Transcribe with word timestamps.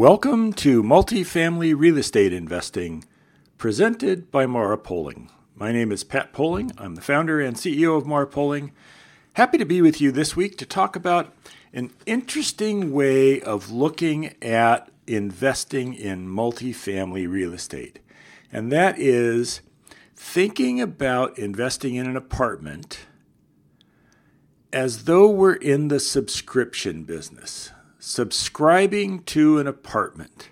Welcome 0.00 0.54
to 0.54 0.82
Multifamily 0.82 1.74
Real 1.76 1.98
Estate 1.98 2.32
Investing, 2.32 3.04
presented 3.58 4.30
by 4.30 4.46
Mara 4.46 4.78
Poling. 4.78 5.28
My 5.54 5.72
name 5.72 5.92
is 5.92 6.04
Pat 6.04 6.32
Poling. 6.32 6.72
I'm 6.78 6.94
the 6.94 7.02
founder 7.02 7.38
and 7.38 7.54
CEO 7.54 7.98
of 7.98 8.06
Mara 8.06 8.26
Poling. 8.26 8.72
Happy 9.34 9.58
to 9.58 9.66
be 9.66 9.82
with 9.82 10.00
you 10.00 10.10
this 10.10 10.34
week 10.34 10.56
to 10.56 10.64
talk 10.64 10.96
about 10.96 11.34
an 11.74 11.90
interesting 12.06 12.94
way 12.94 13.42
of 13.42 13.70
looking 13.70 14.34
at 14.42 14.90
investing 15.06 15.92
in 15.92 16.26
multifamily 16.26 17.28
real 17.28 17.52
estate. 17.52 17.98
And 18.50 18.72
that 18.72 18.98
is 18.98 19.60
thinking 20.16 20.80
about 20.80 21.38
investing 21.38 21.96
in 21.96 22.06
an 22.06 22.16
apartment 22.16 23.00
as 24.72 25.04
though 25.04 25.28
we're 25.28 25.52
in 25.52 25.88
the 25.88 26.00
subscription 26.00 27.04
business 27.04 27.70
subscribing 28.00 29.22
to 29.24 29.58
an 29.58 29.66
apartment. 29.66 30.48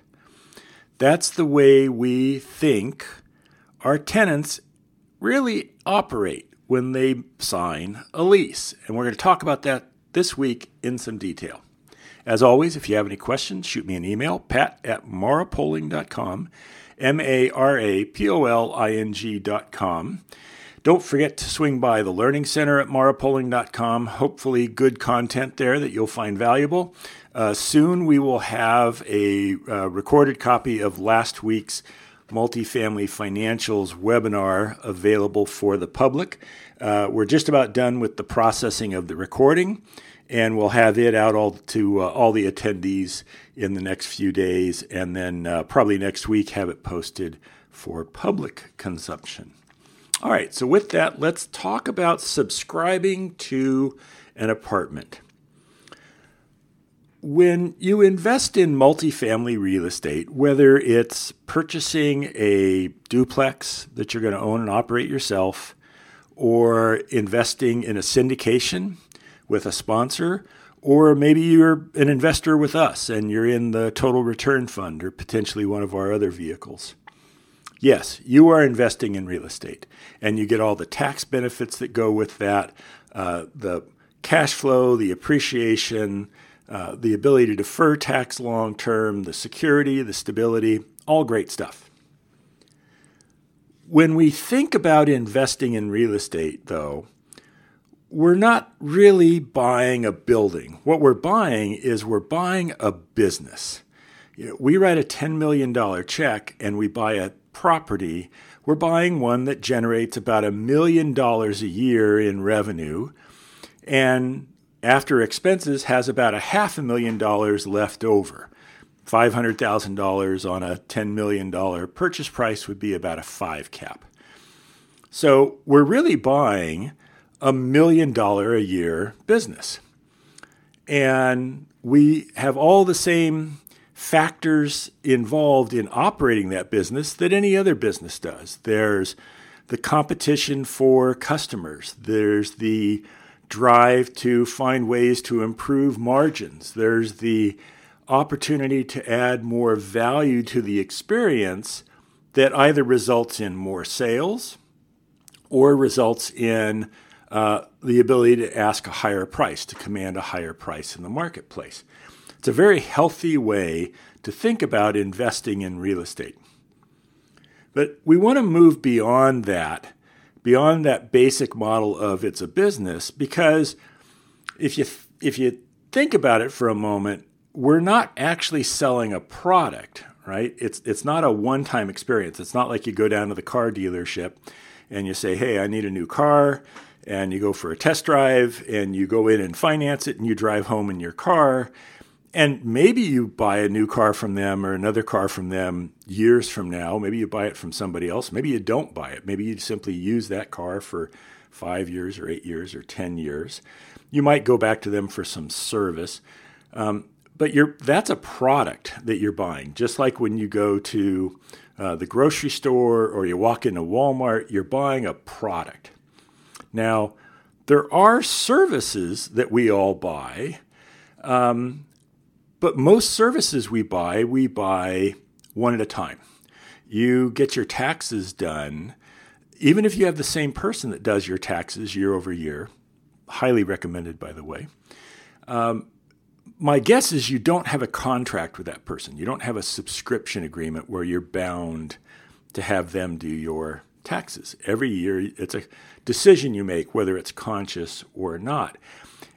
That's 0.98 1.30
the 1.30 1.44
way 1.44 1.88
we 1.88 2.38
think 2.38 3.06
our 3.80 3.98
tenants 3.98 4.60
really 5.20 5.72
operate 5.86 6.52
when 6.66 6.92
they 6.92 7.22
sign 7.38 8.04
a 8.12 8.22
lease. 8.22 8.74
And 8.86 8.96
we're 8.96 9.04
going 9.04 9.14
to 9.14 9.18
talk 9.18 9.42
about 9.42 9.62
that 9.62 9.90
this 10.12 10.36
week 10.36 10.70
in 10.82 10.98
some 10.98 11.18
detail. 11.18 11.62
As 12.26 12.42
always, 12.42 12.76
if 12.76 12.88
you 12.88 12.96
have 12.96 13.06
any 13.06 13.16
questions, 13.16 13.66
shoot 13.66 13.86
me 13.86 13.94
an 13.94 14.04
email, 14.04 14.38
pat 14.38 14.78
at 14.84 15.06
marapoling.com, 15.06 16.50
M 16.98 17.20
A 17.20 17.50
R 17.50 17.78
A 17.78 18.04
P 18.04 18.28
O 18.28 18.44
L 18.44 18.74
I 18.74 18.92
N 18.92 19.14
G.com. 19.14 20.24
Don't 20.88 21.02
forget 21.02 21.36
to 21.36 21.44
swing 21.44 21.80
by 21.80 22.02
the 22.02 22.10
Learning 22.10 22.46
Center 22.46 22.80
at 22.80 22.88
marapoling.com. 22.88 24.06
Hopefully, 24.06 24.66
good 24.66 24.98
content 24.98 25.58
there 25.58 25.78
that 25.78 25.90
you'll 25.90 26.06
find 26.06 26.38
valuable. 26.38 26.94
Uh, 27.34 27.52
soon 27.52 28.06
we 28.06 28.18
will 28.18 28.38
have 28.38 29.02
a 29.06 29.56
uh, 29.68 29.90
recorded 29.90 30.40
copy 30.40 30.80
of 30.80 30.98
last 30.98 31.42
week's 31.42 31.82
multifamily 32.30 33.04
financials 33.04 33.96
webinar 33.96 34.82
available 34.82 35.44
for 35.44 35.76
the 35.76 35.86
public. 35.86 36.38
Uh, 36.80 37.08
we're 37.10 37.26
just 37.26 37.50
about 37.50 37.74
done 37.74 38.00
with 38.00 38.16
the 38.16 38.24
processing 38.24 38.94
of 38.94 39.08
the 39.08 39.16
recording, 39.16 39.82
and 40.30 40.56
we'll 40.56 40.70
have 40.70 40.96
it 40.96 41.14
out 41.14 41.34
all 41.34 41.50
to 41.50 42.00
uh, 42.00 42.06
all 42.06 42.32
the 42.32 42.50
attendees 42.50 43.24
in 43.54 43.74
the 43.74 43.82
next 43.82 44.06
few 44.06 44.32
days, 44.32 44.84
and 44.84 45.14
then 45.14 45.46
uh, 45.46 45.62
probably 45.64 45.98
next 45.98 46.28
week 46.28 46.48
have 46.50 46.70
it 46.70 46.82
posted 46.82 47.36
for 47.70 48.06
public 48.06 48.72
consumption. 48.78 49.52
All 50.20 50.30
right, 50.30 50.52
so 50.52 50.66
with 50.66 50.90
that, 50.90 51.20
let's 51.20 51.46
talk 51.46 51.86
about 51.86 52.20
subscribing 52.20 53.34
to 53.36 53.96
an 54.34 54.50
apartment 54.50 55.20
when 57.20 57.74
you 57.78 58.00
invest 58.00 58.56
in 58.56 58.76
multifamily 58.76 59.58
real 59.58 59.84
estate, 59.84 60.30
whether 60.30 60.76
it's 60.78 61.32
purchasing 61.32 62.30
a 62.34 62.88
duplex 63.08 63.88
that 63.94 64.14
you're 64.14 64.22
going 64.22 64.34
to 64.34 64.40
own 64.40 64.60
and 64.60 64.70
operate 64.70 65.08
yourself, 65.08 65.74
or 66.36 66.96
investing 67.10 67.82
in 67.82 67.96
a 67.96 68.00
syndication 68.00 68.96
with 69.48 69.66
a 69.66 69.72
sponsor, 69.72 70.46
or 70.80 71.16
maybe 71.16 71.40
you're 71.40 71.88
an 71.94 72.08
investor 72.08 72.56
with 72.56 72.76
us 72.76 73.10
and 73.10 73.30
you're 73.30 73.48
in 73.48 73.72
the 73.72 73.90
total 73.90 74.22
return 74.22 74.68
fund 74.68 75.02
or 75.02 75.10
potentially 75.10 75.66
one 75.66 75.82
of 75.82 75.94
our 75.94 76.12
other 76.12 76.30
vehicles. 76.30 76.94
Yes, 77.80 78.20
you 78.24 78.48
are 78.48 78.62
investing 78.62 79.14
in 79.14 79.26
real 79.26 79.44
estate 79.44 79.86
and 80.20 80.38
you 80.38 80.46
get 80.46 80.60
all 80.60 80.74
the 80.74 80.86
tax 80.86 81.24
benefits 81.24 81.78
that 81.78 81.92
go 81.92 82.10
with 82.10 82.38
that, 82.38 82.72
uh, 83.12 83.44
the 83.54 83.84
cash 84.22 84.52
flow, 84.52 84.96
the 84.96 85.12
appreciation, 85.12 86.28
uh, 86.68 86.96
the 86.98 87.14
ability 87.14 87.46
to 87.46 87.56
defer 87.56 87.96
tax 87.96 88.40
long 88.40 88.74
term, 88.74 89.22
the 89.22 89.32
security, 89.32 90.02
the 90.02 90.12
stability, 90.12 90.80
all 91.06 91.24
great 91.24 91.50
stuff. 91.50 91.90
When 93.86 94.14
we 94.14 94.30
think 94.30 94.74
about 94.74 95.08
investing 95.08 95.72
in 95.72 95.90
real 95.90 96.12
estate, 96.12 96.66
though, 96.66 97.06
we're 98.10 98.34
not 98.34 98.74
really 98.80 99.38
buying 99.38 100.04
a 100.04 100.12
building. 100.12 100.78
What 100.84 101.00
we're 101.00 101.14
buying 101.14 101.74
is 101.74 102.04
we're 102.04 102.20
buying 102.20 102.72
a 102.80 102.92
business. 102.92 103.82
You 104.36 104.48
know, 104.48 104.56
we 104.58 104.76
write 104.76 104.98
a 104.98 105.02
$10 105.02 105.36
million 105.36 105.74
check 106.06 106.54
and 106.60 106.76
we 106.76 106.88
buy 106.88 107.14
a 107.14 107.32
property. 107.52 108.30
We're 108.64 108.74
buying 108.74 109.20
one 109.20 109.44
that 109.44 109.60
generates 109.60 110.16
about 110.16 110.44
a 110.44 110.52
million 110.52 111.14
dollars 111.14 111.62
a 111.62 111.68
year 111.68 112.20
in 112.20 112.42
revenue. 112.42 113.10
And 113.84 114.48
after 114.82 115.20
expenses, 115.20 115.84
has 115.84 116.08
about 116.08 116.34
a 116.34 116.38
half 116.38 116.78
a 116.78 116.82
million 116.82 117.18
dollars 117.18 117.66
left 117.66 118.04
over. 118.04 118.50
$500,000 119.06 120.50
on 120.50 120.62
a 120.62 120.76
$10 120.76 121.08
million 121.08 121.88
purchase 121.88 122.28
price 122.28 122.68
would 122.68 122.78
be 122.78 122.92
about 122.92 123.18
a 123.18 123.22
five 123.22 123.70
cap. 123.70 124.04
So 125.10 125.58
we're 125.64 125.82
really 125.82 126.14
buying 126.14 126.92
a 127.40 127.52
million 127.52 128.12
dollar 128.12 128.54
a 128.54 128.60
year 128.60 129.14
business. 129.26 129.80
And 130.86 131.66
we 131.82 132.30
have 132.36 132.56
all 132.56 132.84
the 132.84 132.94
same 132.94 133.58
factors 133.98 134.92
involved 135.02 135.74
in 135.74 135.88
operating 135.90 136.50
that 136.50 136.70
business 136.70 137.12
that 137.12 137.32
any 137.32 137.56
other 137.56 137.74
business 137.74 138.20
does. 138.20 138.60
There's 138.62 139.16
the 139.66 139.76
competition 139.76 140.64
for 140.64 141.16
customers, 141.16 141.96
there's 142.00 142.52
the 142.52 143.04
drive 143.48 144.14
to 144.14 144.46
find 144.46 144.86
ways 144.86 145.20
to 145.22 145.42
improve 145.42 145.98
margins. 145.98 146.74
There's 146.74 147.14
the 147.14 147.58
opportunity 148.06 148.84
to 148.84 149.10
add 149.10 149.42
more 149.42 149.74
value 149.74 150.44
to 150.44 150.62
the 150.62 150.78
experience 150.78 151.82
that 152.34 152.56
either 152.56 152.84
results 152.84 153.40
in 153.40 153.56
more 153.56 153.84
sales 153.84 154.58
or 155.50 155.76
results 155.76 156.30
in 156.30 156.88
uh, 157.32 157.62
the 157.82 157.98
ability 157.98 158.36
to 158.36 158.56
ask 158.56 158.86
a 158.86 158.90
higher 158.92 159.26
price, 159.26 159.66
to 159.66 159.74
command 159.74 160.16
a 160.16 160.20
higher 160.20 160.54
price 160.54 160.94
in 160.94 161.02
the 161.02 161.08
marketplace. 161.08 161.82
It's 162.38 162.48
a 162.48 162.52
very 162.52 162.80
healthy 162.80 163.36
way 163.36 163.92
to 164.22 164.32
think 164.32 164.62
about 164.62 164.96
investing 164.96 165.62
in 165.62 165.78
real 165.78 166.00
estate. 166.00 166.38
But 167.74 168.00
we 168.04 168.16
want 168.16 168.38
to 168.38 168.42
move 168.42 168.82
beyond 168.82 169.44
that 169.44 169.92
beyond 170.42 170.84
that 170.84 171.12
basic 171.12 171.54
model 171.54 171.94
of 171.98 172.24
it's 172.24 172.40
a 172.40 172.48
business 172.48 173.10
because 173.10 173.76
if 174.58 174.78
you 174.78 174.86
if 175.20 175.38
you 175.38 175.58
think 175.92 176.14
about 176.14 176.40
it 176.40 176.50
for 176.50 176.68
a 176.68 176.74
moment, 176.74 177.26
we're 177.52 177.80
not 177.80 178.12
actually 178.16 178.62
selling 178.62 179.12
a 179.12 179.20
product, 179.20 180.04
right? 180.26 180.54
It's 180.56 180.80
it's 180.86 181.04
not 181.04 181.24
a 181.24 181.30
one-time 181.30 181.90
experience. 181.90 182.40
It's 182.40 182.54
not 182.54 182.68
like 182.68 182.86
you 182.86 182.94
go 182.94 183.08
down 183.08 183.28
to 183.28 183.34
the 183.34 183.42
car 183.42 183.70
dealership 183.70 184.36
and 184.88 185.06
you 185.06 185.12
say, 185.12 185.36
"Hey, 185.36 185.58
I 185.58 185.66
need 185.66 185.84
a 185.84 185.90
new 185.90 186.06
car." 186.06 186.62
And 187.06 187.32
you 187.32 187.40
go 187.40 187.52
for 187.52 187.70
a 187.70 187.76
test 187.76 188.04
drive 188.04 188.64
and 188.68 188.94
you 188.94 189.06
go 189.06 189.28
in 189.28 189.40
and 189.40 189.56
finance 189.56 190.06
it 190.06 190.18
and 190.18 190.26
you 190.26 190.34
drive 190.34 190.66
home 190.66 190.90
in 190.90 191.00
your 191.00 191.12
car 191.12 191.70
and 192.34 192.64
maybe 192.64 193.00
you 193.00 193.28
buy 193.28 193.58
a 193.58 193.68
new 193.68 193.86
car 193.86 194.12
from 194.12 194.34
them 194.34 194.64
or 194.64 194.74
another 194.74 195.02
car 195.02 195.28
from 195.28 195.48
them 195.48 195.92
years 196.06 196.48
from 196.48 196.70
now. 196.70 196.98
Maybe 196.98 197.18
you 197.18 197.26
buy 197.26 197.46
it 197.46 197.56
from 197.56 197.72
somebody 197.72 198.08
else. 198.08 198.32
Maybe 198.32 198.50
you 198.50 198.60
don't 198.60 198.92
buy 198.92 199.10
it. 199.10 199.26
Maybe 199.26 199.44
you 199.44 199.58
simply 199.58 199.94
use 199.94 200.28
that 200.28 200.50
car 200.50 200.80
for 200.80 201.10
five 201.50 201.88
years 201.88 202.18
or 202.18 202.28
eight 202.28 202.44
years 202.44 202.74
or 202.74 202.82
10 202.82 203.18
years. 203.18 203.62
You 204.10 204.22
might 204.22 204.44
go 204.44 204.58
back 204.58 204.82
to 204.82 204.90
them 204.90 205.08
for 205.08 205.24
some 205.24 205.48
service. 205.48 206.20
Um, 206.72 207.06
but 207.36 207.52
that's 207.80 208.10
a 208.10 208.16
product 208.16 208.94
that 209.04 209.18
you're 209.18 209.32
buying. 209.32 209.72
Just 209.74 209.98
like 209.98 210.20
when 210.20 210.36
you 210.36 210.48
go 210.48 210.78
to 210.78 211.38
uh, 211.78 211.94
the 211.94 212.06
grocery 212.06 212.50
store 212.50 213.06
or 213.06 213.24
you 213.24 213.36
walk 213.36 213.64
into 213.64 213.80
Walmart, 213.80 214.50
you're 214.50 214.64
buying 214.64 215.06
a 215.06 215.14
product. 215.14 215.92
Now, 216.72 217.14
there 217.66 217.92
are 217.94 218.22
services 218.22 219.28
that 219.28 219.52
we 219.52 219.70
all 219.70 219.94
buy. 219.94 220.58
Um, 221.22 221.84
but 222.60 222.76
most 222.76 223.10
services 223.10 223.70
we 223.70 223.82
buy, 223.82 224.24
we 224.24 224.46
buy 224.46 225.14
one 225.54 225.74
at 225.74 225.80
a 225.80 225.86
time. 225.86 226.20
You 226.88 227.30
get 227.30 227.56
your 227.56 227.64
taxes 227.64 228.32
done, 228.32 228.94
even 229.58 229.84
if 229.84 229.96
you 229.96 230.06
have 230.06 230.16
the 230.16 230.24
same 230.24 230.52
person 230.52 230.90
that 230.90 231.02
does 231.02 231.28
your 231.28 231.38
taxes 231.38 231.94
year 231.94 232.14
over 232.14 232.32
year, 232.32 232.70
highly 233.28 233.62
recommended, 233.62 234.18
by 234.18 234.32
the 234.32 234.44
way. 234.44 234.68
Um, 235.46 235.88
my 236.58 236.78
guess 236.78 237.12
is 237.12 237.30
you 237.30 237.38
don't 237.38 237.68
have 237.68 237.82
a 237.82 237.86
contract 237.86 238.58
with 238.58 238.66
that 238.66 238.84
person. 238.84 239.16
You 239.16 239.24
don't 239.24 239.42
have 239.42 239.56
a 239.56 239.62
subscription 239.62 240.42
agreement 240.42 240.88
where 240.88 241.04
you're 241.04 241.20
bound 241.20 241.98
to 242.54 242.62
have 242.62 242.92
them 242.92 243.16
do 243.16 243.28
your 243.28 243.82
taxes. 244.02 244.56
Every 244.66 244.90
year, 244.90 245.30
it's 245.36 245.54
a 245.54 245.62
decision 246.04 246.54
you 246.54 246.64
make, 246.64 246.94
whether 246.94 247.16
it's 247.16 247.30
conscious 247.30 248.04
or 248.14 248.38
not. 248.38 248.78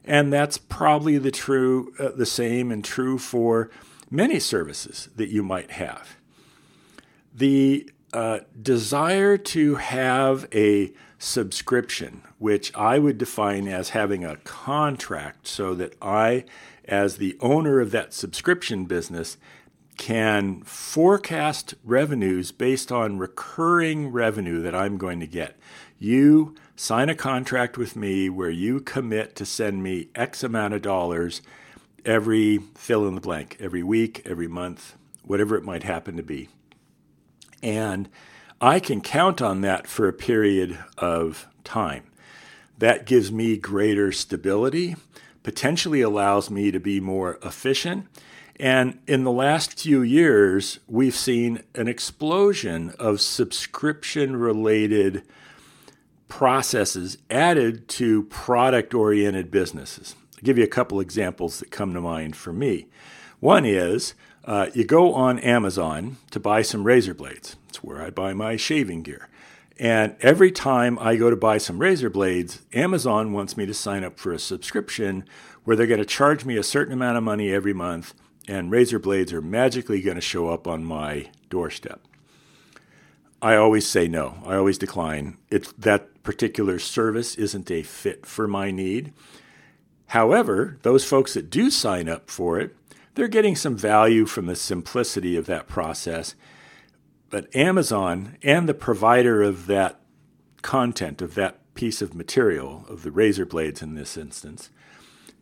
And 0.04 0.34
that's 0.34 0.58
probably 0.58 1.18
the 1.18 1.32
true, 1.32 1.94
uh, 2.00 2.10
the 2.16 2.26
same 2.26 2.72
and 2.72 2.84
true 2.84 3.18
for 3.18 3.70
many 4.10 4.40
services 4.40 5.10
that 5.16 5.30
you 5.30 5.44
might 5.44 5.72
have. 5.72 6.18
The 7.34 7.90
uh, 8.14 8.40
desire 8.62 9.38
to 9.38 9.76
have 9.76 10.48
a 10.54 10.92
subscription, 11.18 12.24
which 12.40 12.76
I 12.76 13.00
would 13.00 13.18
define 13.18 13.68
as 13.68 13.90
having 13.90 14.26
a 14.26 14.38
contract 14.38 15.48
so 15.48 15.76
that 15.76 15.96
I, 16.02 16.46
as 16.86 17.18
the 17.18 17.38
owner 17.40 17.80
of 17.80 17.92
that 17.92 18.14
subscription 18.14 18.86
business, 18.86 19.38
can 19.98 20.64
forecast 20.64 21.76
revenues 21.84 22.52
based 22.52 22.92
on 22.92 23.20
recurring 23.20 24.08
revenue 24.10 24.62
that 24.62 24.74
I'm 24.74 24.98
going 24.98 25.20
to 25.20 25.28
get. 25.28 25.58
You 26.04 26.56
sign 26.76 27.10
a 27.10 27.16
contract 27.16 27.78
with 27.78 27.96
me 27.96 28.28
where 28.28 28.50
you 28.50 28.80
commit 28.80 29.36
to 29.36 29.46
send 29.46 29.84
me 29.84 30.10
X 30.16 30.44
amount 30.44 30.74
of 30.74 30.82
dollars 30.82 31.44
every 32.04 32.58
fill 32.74 33.08
in 33.08 33.14
the 33.14 33.22
blank, 33.22 33.56
every 33.60 33.84
week, 33.84 34.24
every 34.26 34.48
month, 34.48 34.96
whatever 35.24 35.56
it 35.56 35.64
might 35.64 35.84
happen 35.84 36.18
to 36.18 36.24
be. 36.24 36.50
And 37.62 38.10
I 38.60 38.80
can 38.80 39.02
count 39.02 39.44
on 39.44 39.62
that 39.62 39.86
for 39.86 40.08
a 40.08 40.14
period 40.14 40.80
of 40.98 41.48
time. 41.64 42.06
That 42.80 43.06
gives 43.06 43.32
me 43.32 43.56
greater 43.56 44.12
stability, 44.12 44.96
potentially 45.44 46.02
allows 46.02 46.50
me 46.50 46.72
to 46.72 46.80
be 46.80 47.00
more 47.00 47.38
efficient. 47.44 48.08
And 48.60 48.98
in 49.06 49.24
the 49.24 49.32
last 49.32 49.80
few 49.80 50.02
years, 50.02 50.80
we've 50.88 51.16
seen 51.16 51.62
an 51.76 51.88
explosion 51.88 52.96
of 52.98 53.22
subscription 53.22 54.36
related 54.36 55.22
processes 56.32 57.18
added 57.30 57.90
to 57.90 58.24
product 58.24 58.94
oriented 58.94 59.52
businesses. 59.52 60.16
I'll 60.38 60.44
give 60.44 60.58
you 60.58 60.64
a 60.64 60.68
couple 60.68 61.02
examples 61.02 61.60
that 61.60 61.72
come 61.72 61.94
to 61.94 62.00
mind 62.00 62.38
for 62.38 62.54
me. 62.54 62.88
One 63.42 63.66
is 63.66 64.14
uh, 64.46 64.68
you 64.74 64.86
go 64.86 65.14
on 65.14 65.40
Amazon 65.40 66.16
to 66.32 66.40
buy 66.40 66.62
some 66.62 66.86
razor 66.86 67.14
blades. 67.14 67.58
It's 67.68 67.84
where 67.84 68.02
I 68.02 68.12
buy 68.12 68.34
my 68.34 68.56
shaving 68.56 69.04
gear. 69.04 69.28
And 69.78 70.16
every 70.22 70.54
time 70.54 70.98
I 71.00 71.18
go 71.18 71.30
to 71.30 71.36
buy 71.36 71.58
some 71.58 71.80
razor 71.80 72.10
blades, 72.10 72.62
Amazon 72.74 73.34
wants 73.34 73.58
me 73.58 73.66
to 73.66 73.74
sign 73.74 74.06
up 74.06 74.18
for 74.18 74.32
a 74.32 74.40
subscription 74.40 75.26
where 75.66 75.76
they're 75.76 75.86
going 75.86 76.00
to 76.00 76.06
charge 76.06 76.46
me 76.46 76.56
a 76.56 76.64
certain 76.64 76.94
amount 76.94 77.18
of 77.18 77.24
money 77.24 77.52
every 77.54 77.74
month, 77.74 78.14
and 78.48 78.72
razor 78.72 79.00
blades 79.00 79.34
are 79.34 79.42
magically 79.42 80.02
going 80.02 80.16
to 80.16 80.22
show 80.22 80.48
up 80.48 80.66
on 80.66 80.86
my 80.86 81.30
doorstep. 81.50 82.02
I 83.42 83.56
always 83.56 83.88
say 83.88 84.08
no. 84.08 84.38
I 84.46 84.56
always 84.56 84.78
decline. 84.78 85.38
It's 85.50 85.72
that 85.74 86.22
particular 86.24 86.78
service 86.78 87.36
isn't 87.36 87.72
a 87.72 87.82
fit 87.82 88.26
for 88.26 88.48
my 88.48 88.70
need. 88.70 89.14
However, 90.08 90.78
those 90.84 91.06
folks 91.06 91.34
that 91.34 91.50
do 91.50 91.72
sign 91.72 92.08
up 92.08 92.30
for 92.30 92.60
it, 92.60 92.76
they're 93.16 93.28
getting 93.28 93.56
some 93.56 93.76
value 93.76 94.26
from 94.26 94.46
the 94.46 94.56
simplicity 94.56 95.36
of 95.36 95.48
that 95.48 95.68
process. 95.68 96.36
But 97.30 97.54
Amazon 97.56 98.38
and 98.44 98.70
the 98.70 98.74
provider 98.74 99.42
of 99.42 99.66
that 99.68 100.00
content, 100.62 101.22
of 101.22 101.34
that 101.36 101.58
piece 101.74 102.02
of 102.02 102.14
material, 102.14 102.86
of 102.90 103.04
the 103.04 103.12
razor 103.12 103.46
blades 103.46 103.82
in 103.82 103.96
this 103.96 104.18
instance, 104.18 104.70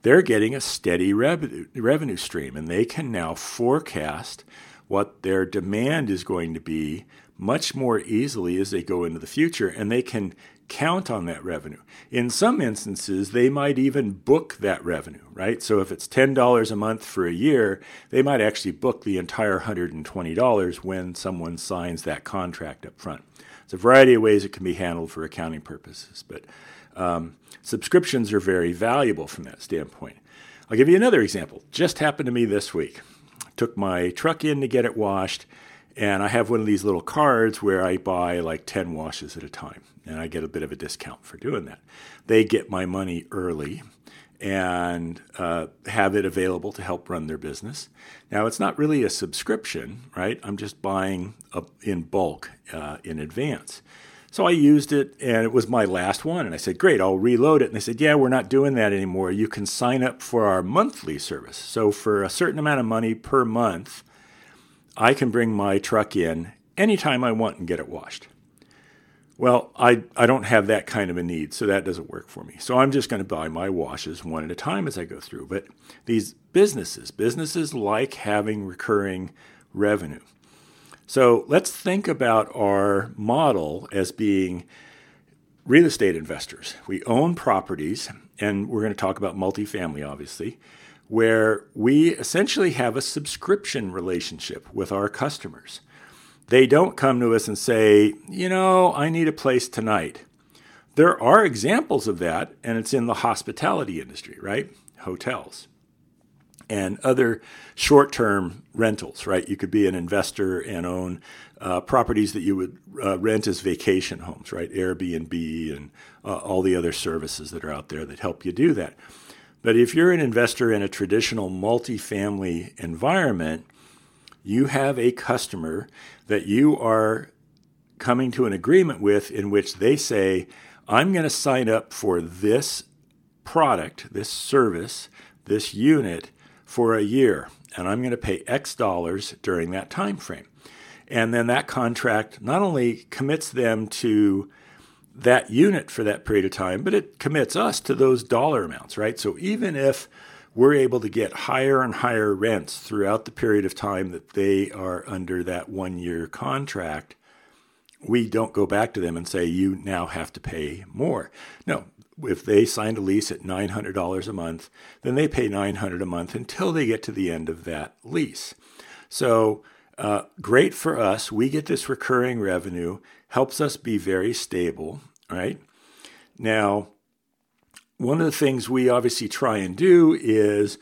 they're 0.03 0.21
getting 0.21 0.55
a 0.55 0.61
steady 0.61 1.11
revenue, 1.11 1.65
revenue 1.75 2.15
stream 2.15 2.55
and 2.55 2.67
they 2.67 2.85
can 2.85 3.11
now 3.11 3.33
forecast 3.33 4.45
what 4.87 5.23
their 5.23 5.45
demand 5.45 6.09
is 6.09 6.23
going 6.23 6.53
to 6.53 6.59
be 6.59 7.05
much 7.39 7.73
more 7.73 8.01
easily 8.01 8.59
as 8.59 8.69
they 8.69 8.83
go 8.83 9.05
into 9.05 9.17
the 9.17 9.25
future 9.25 9.69
and 9.69 9.89
they 9.89 10.01
can 10.01 10.33
count 10.67 11.09
on 11.09 11.25
that 11.25 11.43
revenue. 11.43 11.81
In 12.11 12.29
some 12.29 12.61
instances, 12.61 13.31
they 13.31 13.49
might 13.49 13.79
even 13.79 14.11
book 14.11 14.57
that 14.57 14.83
revenue, 14.85 15.23
right? 15.33 15.63
So 15.63 15.79
if 15.79 15.91
it's 15.91 16.07
$10 16.07 16.71
a 16.71 16.75
month 16.75 17.03
for 17.03 17.25
a 17.25 17.33
year, 17.33 17.81
they 18.09 18.21
might 18.21 18.41
actually 18.41 18.73
book 18.73 19.03
the 19.03 19.17
entire 19.17 19.61
$120 19.61 20.75
when 20.77 21.15
someone 21.15 21.57
signs 21.57 22.03
that 22.03 22.23
contract 22.23 22.85
up 22.85 22.99
front. 22.99 23.23
It's 23.63 23.73
a 23.73 23.77
variety 23.77 24.13
of 24.13 24.21
ways 24.21 24.45
it 24.45 24.53
can 24.53 24.63
be 24.63 24.73
handled 24.73 25.11
for 25.11 25.23
accounting 25.23 25.61
purposes, 25.61 26.23
but 26.27 26.43
um, 26.95 27.37
subscriptions 27.61 28.33
are 28.33 28.39
very 28.39 28.73
valuable 28.73 29.27
from 29.27 29.45
that 29.45 29.61
standpoint. 29.61 30.17
I'll 30.69 30.77
give 30.77 30.89
you 30.89 30.95
another 30.97 31.21
example. 31.21 31.63
Just 31.71 31.99
happened 31.99 32.27
to 32.27 32.31
me 32.31 32.45
this 32.45 32.73
week. 32.73 32.99
Took 33.55 33.77
my 33.77 34.09
truck 34.09 34.43
in 34.43 34.61
to 34.61 34.67
get 34.67 34.85
it 34.85 34.97
washed 34.97 35.45
and 35.95 36.23
I 36.23 36.27
have 36.27 36.49
one 36.49 36.59
of 36.59 36.65
these 36.65 36.83
little 36.83 37.01
cards 37.01 37.61
where 37.61 37.83
I 37.83 37.97
buy 37.97 38.39
like 38.39 38.65
10 38.65 38.93
washes 38.93 39.35
at 39.35 39.43
a 39.43 39.49
time, 39.49 39.83
and 40.05 40.19
I 40.19 40.27
get 40.27 40.43
a 40.43 40.47
bit 40.47 40.63
of 40.63 40.71
a 40.71 40.75
discount 40.75 41.25
for 41.25 41.37
doing 41.37 41.65
that. 41.65 41.79
They 42.27 42.43
get 42.43 42.69
my 42.69 42.85
money 42.85 43.25
early 43.31 43.83
and 44.41 45.21
uh, 45.37 45.67
have 45.87 46.15
it 46.15 46.25
available 46.25 46.71
to 46.71 46.81
help 46.81 47.09
run 47.09 47.27
their 47.27 47.37
business. 47.37 47.89
Now, 48.31 48.45
it's 48.45 48.59
not 48.59 48.77
really 48.77 49.03
a 49.03 49.09
subscription, 49.09 50.03
right? 50.15 50.39
I'm 50.43 50.55
just 50.55 50.81
buying 50.81 51.33
a, 51.53 51.63
in 51.81 52.03
bulk 52.03 52.51
uh, 52.71 52.97
in 53.03 53.19
advance. 53.19 53.81
So 54.31 54.45
I 54.45 54.51
used 54.51 54.93
it, 54.93 55.15
and 55.19 55.43
it 55.43 55.51
was 55.51 55.67
my 55.67 55.85
last 55.85 56.23
one. 56.23 56.45
And 56.45 56.53
I 56.53 56.57
said, 56.57 56.77
Great, 56.77 57.01
I'll 57.01 57.17
reload 57.17 57.61
it. 57.61 57.65
And 57.65 57.75
they 57.75 57.79
said, 57.79 57.99
Yeah, 57.99 58.15
we're 58.15 58.29
not 58.29 58.49
doing 58.49 58.75
that 58.75 58.93
anymore. 58.93 59.31
You 59.31 59.47
can 59.47 59.65
sign 59.65 60.03
up 60.03 60.21
for 60.21 60.45
our 60.45 60.61
monthly 60.61 61.17
service. 61.17 61.57
So 61.57 61.91
for 61.91 62.23
a 62.23 62.29
certain 62.29 62.59
amount 62.59 62.79
of 62.79 62.85
money 62.85 63.15
per 63.15 63.43
month, 63.43 64.03
I 64.99 65.13
can 65.13 65.31
bring 65.31 65.53
my 65.53 65.79
truck 65.79 66.17
in 66.17 66.51
anytime 66.77 67.23
I 67.23 67.31
want 67.31 67.57
and 67.57 67.67
get 67.67 67.79
it 67.79 67.87
washed. 67.87 68.27
Well, 69.37 69.71
I, 69.77 70.03
I 70.17 70.25
don't 70.25 70.43
have 70.43 70.67
that 70.67 70.85
kind 70.85 71.09
of 71.09 71.15
a 71.15 71.23
need, 71.23 71.53
so 71.53 71.65
that 71.65 71.85
doesn't 71.85 72.09
work 72.09 72.27
for 72.27 72.43
me. 72.43 72.57
So 72.59 72.77
I'm 72.77 72.91
just 72.91 73.07
going 73.07 73.21
to 73.21 73.25
buy 73.25 73.47
my 73.47 73.69
washes 73.69 74.25
one 74.25 74.43
at 74.43 74.51
a 74.51 74.55
time 74.55 74.85
as 74.85 74.97
I 74.97 75.05
go 75.05 75.21
through. 75.21 75.47
But 75.47 75.67
these 76.05 76.33
businesses, 76.51 77.09
businesses 77.09 77.73
like 77.73 78.15
having 78.15 78.65
recurring 78.65 79.31
revenue. 79.73 80.19
So 81.07 81.45
let's 81.47 81.71
think 81.71 82.09
about 82.09 82.53
our 82.53 83.11
model 83.15 83.87
as 83.93 84.11
being 84.11 84.65
real 85.65 85.85
estate 85.85 86.17
investors. 86.17 86.75
We 86.85 87.01
own 87.03 87.33
properties, 87.35 88.09
and 88.41 88.67
we're 88.67 88.81
going 88.81 88.93
to 88.93 88.99
talk 88.99 89.17
about 89.17 89.37
multifamily, 89.37 90.05
obviously 90.05 90.59
where 91.09 91.65
we 91.73 92.11
essentially 92.11 92.71
have 92.71 92.95
a 92.95 93.01
subscription 93.01 93.91
relationship 93.91 94.73
with 94.73 94.91
our 94.91 95.09
customers. 95.09 95.81
They 96.47 96.65
don't 96.65 96.95
come 96.95 97.19
to 97.19 97.35
us 97.35 97.47
and 97.47 97.57
say, 97.57 98.13
you 98.29 98.47
know, 98.47 98.93
I 98.93 99.09
need 99.09 99.27
a 99.27 99.33
place 99.33 99.67
tonight. 99.67 100.23
There 100.95 101.21
are 101.21 101.43
examples 101.43 102.07
of 102.07 102.19
that, 102.19 102.53
and 102.63 102.77
it's 102.77 102.93
in 102.93 103.05
the 103.05 103.15
hospitality 103.15 103.99
industry, 103.99 104.37
right? 104.41 104.71
Hotels 104.99 105.67
and 106.69 106.99
other 106.99 107.41
short 107.73 108.11
term 108.11 108.63
rentals, 108.73 109.25
right? 109.25 109.47
You 109.49 109.57
could 109.57 109.71
be 109.71 109.87
an 109.87 109.95
investor 109.95 110.59
and 110.59 110.85
own 110.85 111.21
uh, 111.59 111.81
properties 111.81 112.33
that 112.33 112.41
you 112.41 112.55
would 112.55 112.77
uh, 113.03 113.17
rent 113.17 113.47
as 113.47 113.61
vacation 113.61 114.19
homes, 114.19 114.51
right? 114.51 114.71
Airbnb 114.71 115.75
and 115.75 115.89
uh, 116.23 116.37
all 116.37 116.61
the 116.61 116.75
other 116.75 116.91
services 116.91 117.51
that 117.51 117.63
are 117.63 117.73
out 117.73 117.89
there 117.89 118.05
that 118.05 118.19
help 118.19 118.45
you 118.45 118.51
do 118.51 118.73
that. 118.75 118.93
But 119.61 119.75
if 119.75 119.93
you're 119.93 120.11
an 120.11 120.19
investor 120.19 120.71
in 120.71 120.81
a 120.81 120.87
traditional 120.87 121.49
multifamily 121.49 122.79
environment, 122.79 123.65
you 124.43 124.65
have 124.65 124.97
a 124.97 125.11
customer 125.11 125.87
that 126.27 126.45
you 126.45 126.77
are 126.77 127.29
coming 127.97 128.31
to 128.31 128.45
an 128.45 128.53
agreement 128.53 129.01
with 129.01 129.29
in 129.31 129.49
which 129.49 129.75
they 129.75 129.97
say, 129.97 130.47
I'm 130.87 131.11
going 131.11 131.23
to 131.23 131.29
sign 131.29 131.67
up 131.67 131.93
for 131.93 132.21
this 132.21 132.85
product, 133.43 134.13
this 134.13 134.29
service, 134.29 135.09
this 135.45 135.73
unit 135.73 136.31
for 136.63 136.95
a 136.95 137.01
year, 137.01 137.49
and 137.75 137.87
I'm 137.87 138.01
going 138.01 138.11
to 138.11 138.17
pay 138.17 138.43
X 138.47 138.75
dollars 138.75 139.35
during 139.41 139.71
that 139.71 139.89
time 139.89 140.17
frame. 140.17 140.47
And 141.07 141.33
then 141.33 141.47
that 141.47 141.67
contract 141.67 142.41
not 142.41 142.61
only 142.61 143.07
commits 143.09 143.49
them 143.49 143.87
to 143.87 144.49
that 145.23 145.49
unit 145.49 145.91
for 145.91 146.03
that 146.03 146.25
period 146.25 146.45
of 146.45 146.51
time, 146.51 146.83
but 146.83 146.93
it 146.93 147.19
commits 147.19 147.55
us 147.55 147.79
to 147.81 147.95
those 147.95 148.23
dollar 148.23 148.63
amounts, 148.63 148.97
right? 148.97 149.19
So 149.19 149.37
even 149.39 149.75
if 149.75 150.07
we're 150.55 150.73
able 150.73 150.99
to 150.99 151.09
get 151.09 151.31
higher 151.31 151.81
and 151.81 151.95
higher 151.95 152.33
rents 152.33 152.77
throughout 152.79 153.25
the 153.25 153.31
period 153.31 153.65
of 153.65 153.75
time 153.75 154.11
that 154.11 154.29
they 154.29 154.71
are 154.71 155.03
under 155.07 155.43
that 155.43 155.69
one 155.69 155.97
year 155.97 156.27
contract, 156.27 157.15
we 158.01 158.29
don't 158.29 158.53
go 158.53 158.65
back 158.65 158.93
to 158.93 159.01
them 159.01 159.17
and 159.17 159.27
say, 159.27 159.45
you 159.45 159.75
now 159.75 160.05
have 160.05 160.31
to 160.33 160.39
pay 160.39 160.85
more. 160.91 161.31
No, 161.67 161.85
if 162.23 162.43
they 162.43 162.65
signed 162.65 162.97
a 162.97 163.01
lease 163.01 163.31
at 163.31 163.41
$900 163.41 164.27
a 164.27 164.33
month, 164.33 164.69
then 165.01 165.15
they 165.15 165.27
pay 165.27 165.49
$900 165.49 166.01
a 166.01 166.05
month 166.05 166.35
until 166.35 166.71
they 166.71 166.85
get 166.85 167.03
to 167.03 167.11
the 167.11 167.31
end 167.31 167.49
of 167.49 167.65
that 167.65 167.95
lease. 168.03 168.55
So, 169.09 169.63
uh, 169.97 170.23
great 170.41 170.73
for 170.73 170.97
us. 170.97 171.31
We 171.31 171.49
get 171.49 171.65
this 171.65 171.89
recurring 171.89 172.39
revenue, 172.39 172.99
helps 173.29 173.59
us 173.59 173.75
be 173.75 173.97
very 173.97 174.33
stable 174.33 175.01
right? 175.29 175.59
Now, 176.37 176.89
one 177.97 178.21
of 178.21 178.25
the 178.25 178.31
things 178.31 178.69
we 178.69 178.89
obviously 178.89 179.27
try 179.27 179.57
and 179.57 179.75
do 179.75 180.17
is 180.19 180.77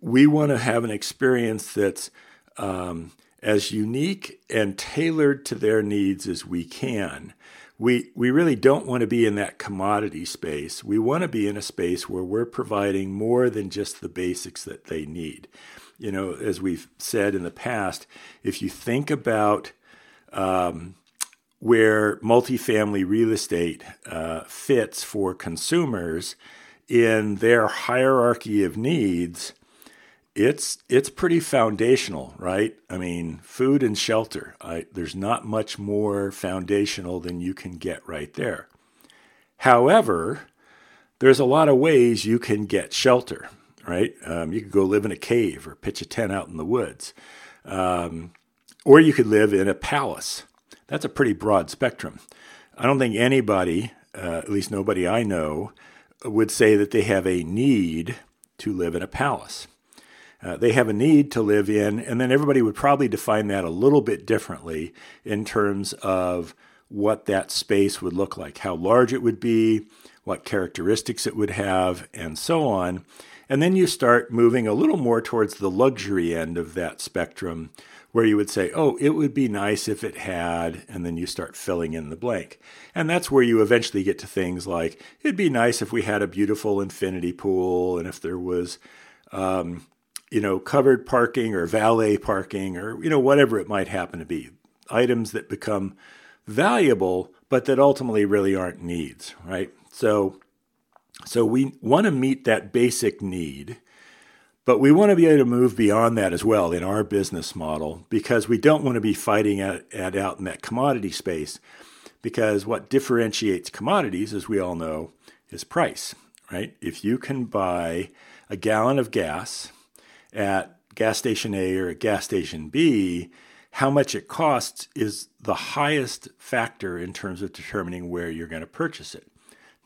we 0.00 0.26
want 0.26 0.50
to 0.50 0.58
have 0.58 0.82
an 0.82 0.90
experience 0.90 1.72
that's 1.72 2.10
um, 2.56 3.12
as 3.42 3.70
unique 3.70 4.40
and 4.50 4.76
tailored 4.76 5.44
to 5.46 5.54
their 5.54 5.82
needs 5.82 6.26
as 6.26 6.44
we 6.44 6.64
can. 6.64 7.32
We, 7.78 8.10
we 8.16 8.32
really 8.32 8.56
don't 8.56 8.86
want 8.86 9.02
to 9.02 9.06
be 9.06 9.24
in 9.24 9.36
that 9.36 9.58
commodity 9.58 10.24
space. 10.24 10.82
We 10.82 10.98
want 10.98 11.22
to 11.22 11.28
be 11.28 11.46
in 11.46 11.56
a 11.56 11.62
space 11.62 12.08
where 12.08 12.24
we're 12.24 12.44
providing 12.44 13.12
more 13.12 13.48
than 13.48 13.70
just 13.70 14.00
the 14.00 14.08
basics 14.08 14.64
that 14.64 14.86
they 14.86 15.06
need. 15.06 15.46
You 15.96 16.10
know, 16.10 16.32
as 16.32 16.60
we've 16.60 16.88
said 16.98 17.36
in 17.36 17.44
the 17.44 17.52
past, 17.52 18.08
if 18.42 18.60
you 18.60 18.68
think 18.68 19.12
about 19.12 19.70
um, 20.32 20.96
where 21.60 22.16
multifamily 22.16 23.06
real 23.06 23.32
estate 23.32 23.82
uh, 24.06 24.42
fits 24.44 25.02
for 25.02 25.34
consumers 25.34 26.36
in 26.88 27.36
their 27.36 27.66
hierarchy 27.66 28.64
of 28.64 28.76
needs, 28.76 29.52
it's 30.34 30.78
it's 30.88 31.10
pretty 31.10 31.40
foundational, 31.40 32.34
right? 32.38 32.76
I 32.88 32.96
mean, 32.96 33.40
food 33.42 33.82
and 33.82 33.98
shelter. 33.98 34.54
I, 34.60 34.86
there's 34.92 35.16
not 35.16 35.44
much 35.44 35.78
more 35.78 36.30
foundational 36.30 37.18
than 37.18 37.40
you 37.40 37.54
can 37.54 37.72
get 37.72 38.06
right 38.08 38.32
there. 38.34 38.68
However, 39.58 40.42
there's 41.18 41.40
a 41.40 41.44
lot 41.44 41.68
of 41.68 41.76
ways 41.76 42.24
you 42.24 42.38
can 42.38 42.66
get 42.66 42.92
shelter, 42.92 43.48
right? 43.86 44.14
Um, 44.24 44.52
you 44.52 44.60
could 44.60 44.70
go 44.70 44.84
live 44.84 45.04
in 45.04 45.10
a 45.10 45.16
cave 45.16 45.66
or 45.66 45.74
pitch 45.74 46.00
a 46.00 46.06
tent 46.06 46.30
out 46.30 46.46
in 46.46 46.56
the 46.56 46.64
woods, 46.64 47.12
um, 47.64 48.30
or 48.84 49.00
you 49.00 49.12
could 49.12 49.26
live 49.26 49.52
in 49.52 49.68
a 49.68 49.74
palace. 49.74 50.44
That's 50.88 51.04
a 51.04 51.10
pretty 51.10 51.34
broad 51.34 51.70
spectrum. 51.70 52.18
I 52.76 52.86
don't 52.86 52.98
think 52.98 53.14
anybody, 53.14 53.92
uh, 54.14 54.38
at 54.38 54.50
least 54.50 54.70
nobody 54.70 55.06
I 55.06 55.22
know, 55.22 55.72
would 56.24 56.50
say 56.50 56.76
that 56.76 56.90
they 56.90 57.02
have 57.02 57.26
a 57.26 57.44
need 57.44 58.16
to 58.58 58.72
live 58.72 58.94
in 58.94 59.02
a 59.02 59.06
palace. 59.06 59.68
Uh, 60.42 60.56
they 60.56 60.72
have 60.72 60.88
a 60.88 60.92
need 60.92 61.30
to 61.32 61.42
live 61.42 61.68
in, 61.68 61.98
and 61.98 62.20
then 62.20 62.32
everybody 62.32 62.62
would 62.62 62.74
probably 62.74 63.08
define 63.08 63.48
that 63.48 63.64
a 63.64 63.70
little 63.70 64.00
bit 64.00 64.26
differently 64.26 64.94
in 65.24 65.44
terms 65.44 65.92
of 65.94 66.54
what 66.88 67.26
that 67.26 67.50
space 67.50 68.00
would 68.00 68.14
look 68.14 68.36
like, 68.36 68.58
how 68.58 68.74
large 68.74 69.12
it 69.12 69.22
would 69.22 69.40
be, 69.40 69.86
what 70.28 70.44
characteristics 70.44 71.26
it 71.26 71.34
would 71.34 71.50
have, 71.50 72.06
and 72.12 72.38
so 72.38 72.68
on. 72.68 73.04
And 73.48 73.62
then 73.62 73.74
you 73.74 73.86
start 73.86 74.30
moving 74.30 74.68
a 74.68 74.74
little 74.74 74.98
more 74.98 75.22
towards 75.22 75.54
the 75.54 75.70
luxury 75.70 76.36
end 76.36 76.58
of 76.58 76.74
that 76.74 77.00
spectrum, 77.00 77.70
where 78.12 78.26
you 78.26 78.36
would 78.36 78.50
say, 78.50 78.70
oh, 78.74 78.96
it 78.98 79.10
would 79.10 79.32
be 79.32 79.48
nice 79.48 79.88
if 79.88 80.04
it 80.04 80.18
had, 80.18 80.84
and 80.86 81.04
then 81.04 81.16
you 81.16 81.26
start 81.26 81.56
filling 81.56 81.94
in 81.94 82.10
the 82.10 82.16
blank. 82.16 82.58
And 82.94 83.08
that's 83.08 83.30
where 83.30 83.42
you 83.42 83.62
eventually 83.62 84.02
get 84.02 84.18
to 84.18 84.26
things 84.26 84.66
like, 84.66 85.02
it'd 85.22 85.36
be 85.36 85.50
nice 85.50 85.80
if 85.80 85.92
we 85.92 86.02
had 86.02 86.20
a 86.20 86.26
beautiful 86.26 86.80
infinity 86.80 87.32
pool, 87.32 87.98
and 87.98 88.06
if 88.06 88.20
there 88.20 88.38
was, 88.38 88.78
um, 89.32 89.86
you 90.30 90.42
know, 90.42 90.58
covered 90.58 91.06
parking 91.06 91.54
or 91.54 91.66
valet 91.66 92.18
parking 92.18 92.76
or, 92.76 93.02
you 93.02 93.08
know, 93.08 93.18
whatever 93.18 93.58
it 93.58 93.68
might 93.68 93.88
happen 93.88 94.18
to 94.18 94.26
be. 94.26 94.50
Items 94.90 95.32
that 95.32 95.48
become 95.48 95.96
valuable, 96.46 97.32
but 97.48 97.64
that 97.64 97.78
ultimately 97.78 98.26
really 98.26 98.54
aren't 98.54 98.82
needs, 98.82 99.34
right? 99.44 99.70
So, 99.98 100.38
so 101.24 101.44
we 101.44 101.72
want 101.82 102.04
to 102.04 102.12
meet 102.12 102.44
that 102.44 102.72
basic 102.72 103.20
need, 103.20 103.78
but 104.64 104.78
we 104.78 104.92
want 104.92 105.10
to 105.10 105.16
be 105.16 105.26
able 105.26 105.38
to 105.38 105.44
move 105.44 105.76
beyond 105.76 106.16
that 106.16 106.32
as 106.32 106.44
well 106.44 106.70
in 106.70 106.84
our 106.84 107.02
business 107.02 107.56
model 107.56 108.06
because 108.08 108.48
we 108.48 108.58
don't 108.58 108.84
want 108.84 108.94
to 108.94 109.00
be 109.00 109.12
fighting 109.12 109.60
at, 109.60 109.92
at 109.92 110.14
out 110.14 110.38
in 110.38 110.44
that 110.44 110.62
commodity 110.62 111.10
space. 111.10 111.58
Because 112.22 112.64
what 112.64 112.88
differentiates 112.88 113.70
commodities, 113.70 114.32
as 114.32 114.48
we 114.48 114.60
all 114.60 114.76
know, 114.76 115.10
is 115.50 115.64
price, 115.64 116.14
right? 116.52 116.76
If 116.80 117.04
you 117.04 117.18
can 117.18 117.46
buy 117.46 118.10
a 118.48 118.56
gallon 118.56 119.00
of 119.00 119.10
gas 119.10 119.72
at 120.32 120.78
gas 120.94 121.18
station 121.18 121.56
A 121.56 121.76
or 121.76 121.88
at 121.88 121.98
gas 121.98 122.24
station 122.24 122.68
B, 122.68 123.32
how 123.72 123.90
much 123.90 124.14
it 124.14 124.28
costs 124.28 124.86
is 124.94 125.26
the 125.40 125.54
highest 125.54 126.28
factor 126.38 126.96
in 126.96 127.12
terms 127.12 127.42
of 127.42 127.52
determining 127.52 128.08
where 128.08 128.30
you're 128.30 128.46
going 128.46 128.60
to 128.60 128.66
purchase 128.68 129.16
it. 129.16 129.26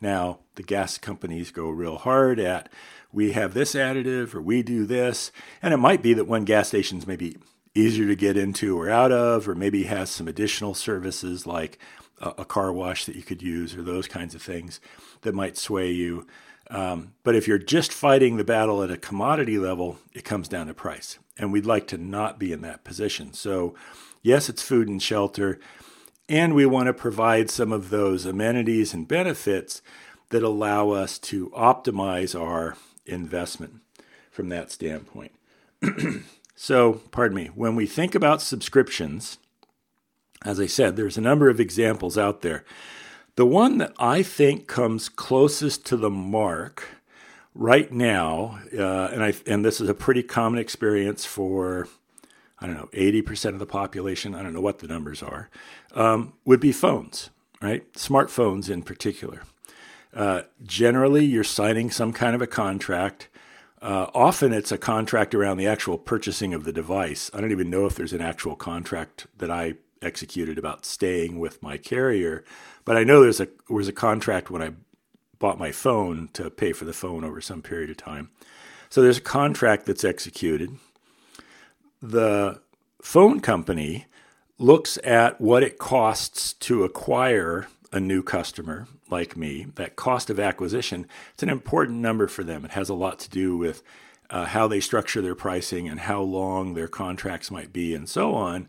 Now, 0.03 0.39
the 0.55 0.63
gas 0.63 0.97
companies 0.97 1.49
go 1.49 1.69
real 1.69 1.97
hard 1.97 2.37
at 2.37 2.67
we 3.13 3.31
have 3.31 3.53
this 3.53 3.73
additive 3.73 4.35
or 4.35 4.41
we 4.41 4.61
do 4.61 4.85
this, 4.85 5.31
and 5.61 5.73
it 5.73 5.77
might 5.77 6.03
be 6.03 6.13
that 6.13 6.27
one 6.27 6.43
gas 6.43 6.67
station's 6.67 7.07
maybe 7.07 7.37
easier 7.73 8.07
to 8.07 8.15
get 8.15 8.35
into 8.35 8.77
or 8.77 8.89
out 8.89 9.13
of, 9.13 9.47
or 9.47 9.55
maybe 9.55 9.83
has 9.83 10.09
some 10.09 10.27
additional 10.27 10.73
services 10.73 11.47
like 11.47 11.79
a, 12.19 12.33
a 12.39 12.45
car 12.45 12.73
wash 12.73 13.05
that 13.05 13.15
you 13.15 13.23
could 13.23 13.41
use 13.41 13.75
or 13.75 13.81
those 13.81 14.09
kinds 14.09 14.35
of 14.35 14.41
things 14.41 14.81
that 15.21 15.33
might 15.33 15.55
sway 15.57 15.89
you. 15.89 16.27
Um, 16.69 17.13
but 17.23 17.35
if 17.35 17.47
you're 17.47 17.57
just 17.57 17.93
fighting 17.93 18.35
the 18.35 18.43
battle 18.43 18.83
at 18.83 18.91
a 18.91 18.97
commodity 18.97 19.57
level, 19.57 19.99
it 20.13 20.25
comes 20.25 20.49
down 20.49 20.67
to 20.67 20.73
price. 20.73 21.17
And 21.37 21.53
we'd 21.53 21.65
like 21.65 21.87
to 21.87 21.97
not 21.97 22.39
be 22.39 22.51
in 22.51 22.59
that 22.61 22.83
position. 22.83 23.31
So, 23.31 23.73
yes, 24.21 24.49
it's 24.49 24.61
food 24.61 24.89
and 24.89 25.01
shelter. 25.01 25.61
And 26.29 26.55
we 26.55 26.65
want 26.65 26.87
to 26.87 26.93
provide 26.93 27.49
some 27.49 27.71
of 27.71 27.89
those 27.89 28.25
amenities 28.25 28.93
and 28.93 29.07
benefits 29.07 29.81
that 30.29 30.43
allow 30.43 30.89
us 30.89 31.19
to 31.19 31.49
optimize 31.49 32.39
our 32.39 32.77
investment 33.05 33.81
from 34.31 34.49
that 34.49 34.71
standpoint. 34.71 35.33
so, 36.55 36.93
pardon 37.11 37.35
me, 37.35 37.47
when 37.53 37.75
we 37.75 37.85
think 37.85 38.15
about 38.15 38.41
subscriptions, 38.41 39.37
as 40.45 40.59
I 40.59 40.65
said, 40.65 40.95
there's 40.95 41.17
a 41.17 41.21
number 41.21 41.49
of 41.49 41.59
examples 41.59 42.17
out 42.17 42.41
there. 42.41 42.63
The 43.35 43.45
one 43.45 43.77
that 43.79 43.93
I 43.99 44.23
think 44.23 44.67
comes 44.67 45.09
closest 45.09 45.85
to 45.87 45.97
the 45.97 46.09
mark 46.09 46.87
right 47.55 47.91
now, 47.91 48.59
uh, 48.77 49.07
and 49.07 49.23
I 49.23 49.33
and 49.47 49.65
this 49.65 49.81
is 49.81 49.89
a 49.89 49.93
pretty 49.93 50.23
common 50.23 50.59
experience 50.59 51.25
for 51.25 51.87
I 52.63 52.67
don't 52.67 52.77
know 52.77 52.89
eighty 52.93 53.21
percent 53.21 53.53
of 53.53 53.59
the 53.59 53.65
population. 53.65 54.33
I 54.33 54.41
don't 54.41 54.53
know 54.53 54.61
what 54.61 54.79
the 54.79 54.87
numbers 54.87 55.21
are. 55.21 55.49
Um, 55.93 56.33
would 56.45 56.61
be 56.61 56.71
phones, 56.71 57.29
right? 57.61 57.91
Smartphones 57.93 58.69
in 58.69 58.81
particular. 58.81 59.43
Uh, 60.15 60.43
generally, 60.63 61.25
you're 61.25 61.43
signing 61.43 61.91
some 61.91 62.13
kind 62.13 62.35
of 62.35 62.41
a 62.41 62.47
contract. 62.47 63.27
Uh, 63.81 64.07
often 64.13 64.53
it's 64.53 64.71
a 64.71 64.77
contract 64.77 65.35
around 65.35 65.57
the 65.57 65.67
actual 65.67 65.97
purchasing 65.97 66.53
of 66.53 66.63
the 66.63 66.71
device. 66.71 67.29
I 67.33 67.41
don't 67.41 67.51
even 67.51 67.69
know 67.69 67.85
if 67.85 67.95
there's 67.95 68.13
an 68.13 68.21
actual 68.21 68.55
contract 68.55 69.27
that 69.39 69.51
I 69.51 69.73
executed 70.01 70.57
about 70.57 70.85
staying 70.85 71.39
with 71.39 71.61
my 71.61 71.77
carrier, 71.77 72.45
but 72.85 72.95
I 72.95 73.03
know 73.03 73.21
there's 73.21 73.41
a 73.41 73.49
was 73.69 73.89
a 73.89 73.93
contract 73.93 74.49
when 74.49 74.61
I 74.61 74.71
bought 75.37 75.59
my 75.59 75.73
phone 75.73 76.29
to 76.31 76.49
pay 76.49 76.71
for 76.71 76.85
the 76.85 76.93
phone 76.93 77.25
over 77.25 77.41
some 77.41 77.61
period 77.61 77.89
of 77.89 77.97
time. 77.97 78.29
So 78.89 79.01
there's 79.01 79.17
a 79.17 79.21
contract 79.21 79.85
that's 79.85 80.05
executed. 80.05 80.77
The 82.03 82.59
phone 83.01 83.39
company 83.39 84.07
looks 84.57 84.97
at 85.05 85.39
what 85.39 85.63
it 85.63 85.77
costs 85.77 86.51
to 86.51 86.83
acquire 86.83 87.67
a 87.93 87.99
new 88.01 88.21
customer 88.21 88.87
like 89.09 89.37
me. 89.37 89.67
That 89.75 89.95
cost 89.95 90.29
of 90.29 90.37
acquisition, 90.37 91.07
it's 91.33 91.43
an 91.43 91.49
important 91.49 91.99
number 91.99 92.27
for 92.27 92.43
them. 92.43 92.65
It 92.65 92.71
has 92.71 92.89
a 92.89 92.93
lot 92.93 93.19
to 93.19 93.29
do 93.29 93.55
with 93.55 93.83
uh, 94.29 94.47
how 94.47 94.67
they 94.67 94.81
structure 94.81 95.21
their 95.21 95.33
pricing 95.33 95.87
and 95.87 96.01
how 96.01 96.21
long 96.21 96.73
their 96.73 96.89
contracts 96.89 97.49
might 97.49 97.71
be 97.71 97.95
and 97.95 98.09
so 98.09 98.33
on 98.33 98.67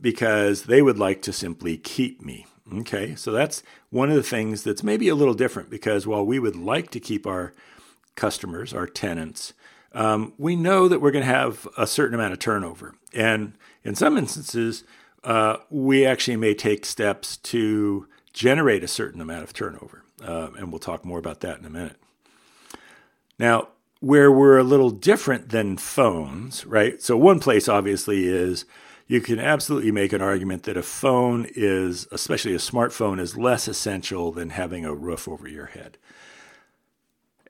because 0.00 0.64
they 0.64 0.80
would 0.80 0.98
like 0.98 1.22
to 1.22 1.32
simply 1.32 1.76
keep 1.76 2.24
me. 2.24 2.46
Okay, 2.72 3.16
so 3.16 3.32
that's 3.32 3.64
one 3.90 4.10
of 4.10 4.16
the 4.16 4.22
things 4.22 4.62
that's 4.62 4.84
maybe 4.84 5.08
a 5.08 5.16
little 5.16 5.34
different 5.34 5.70
because 5.70 6.06
while 6.06 6.24
we 6.24 6.38
would 6.38 6.56
like 6.56 6.92
to 6.92 7.00
keep 7.00 7.26
our 7.26 7.52
customers, 8.14 8.72
our 8.72 8.86
tenants, 8.86 9.54
um, 9.96 10.34
we 10.36 10.56
know 10.56 10.88
that 10.88 11.00
we're 11.00 11.10
going 11.10 11.24
to 11.24 11.32
have 11.32 11.66
a 11.78 11.86
certain 11.86 12.14
amount 12.14 12.34
of 12.34 12.38
turnover. 12.38 12.94
And 13.14 13.54
in 13.82 13.94
some 13.94 14.18
instances, 14.18 14.84
uh, 15.24 15.56
we 15.70 16.04
actually 16.04 16.36
may 16.36 16.52
take 16.52 16.84
steps 16.84 17.38
to 17.38 18.06
generate 18.34 18.84
a 18.84 18.88
certain 18.88 19.22
amount 19.22 19.44
of 19.44 19.54
turnover. 19.54 20.04
Uh, 20.22 20.48
and 20.58 20.70
we'll 20.70 20.78
talk 20.78 21.02
more 21.02 21.18
about 21.18 21.40
that 21.40 21.58
in 21.58 21.64
a 21.64 21.70
minute. 21.70 21.96
Now, 23.38 23.68
where 24.00 24.30
we're 24.30 24.58
a 24.58 24.64
little 24.64 24.90
different 24.90 25.48
than 25.48 25.78
phones, 25.78 26.66
right? 26.66 27.00
So, 27.00 27.16
one 27.16 27.40
place 27.40 27.66
obviously 27.66 28.26
is 28.26 28.66
you 29.06 29.22
can 29.22 29.38
absolutely 29.38 29.92
make 29.92 30.12
an 30.12 30.20
argument 30.20 30.64
that 30.64 30.76
a 30.76 30.82
phone 30.82 31.46
is, 31.54 32.06
especially 32.12 32.54
a 32.54 32.58
smartphone, 32.58 33.18
is 33.18 33.38
less 33.38 33.66
essential 33.66 34.30
than 34.30 34.50
having 34.50 34.84
a 34.84 34.94
roof 34.94 35.26
over 35.26 35.48
your 35.48 35.66
head. 35.66 35.96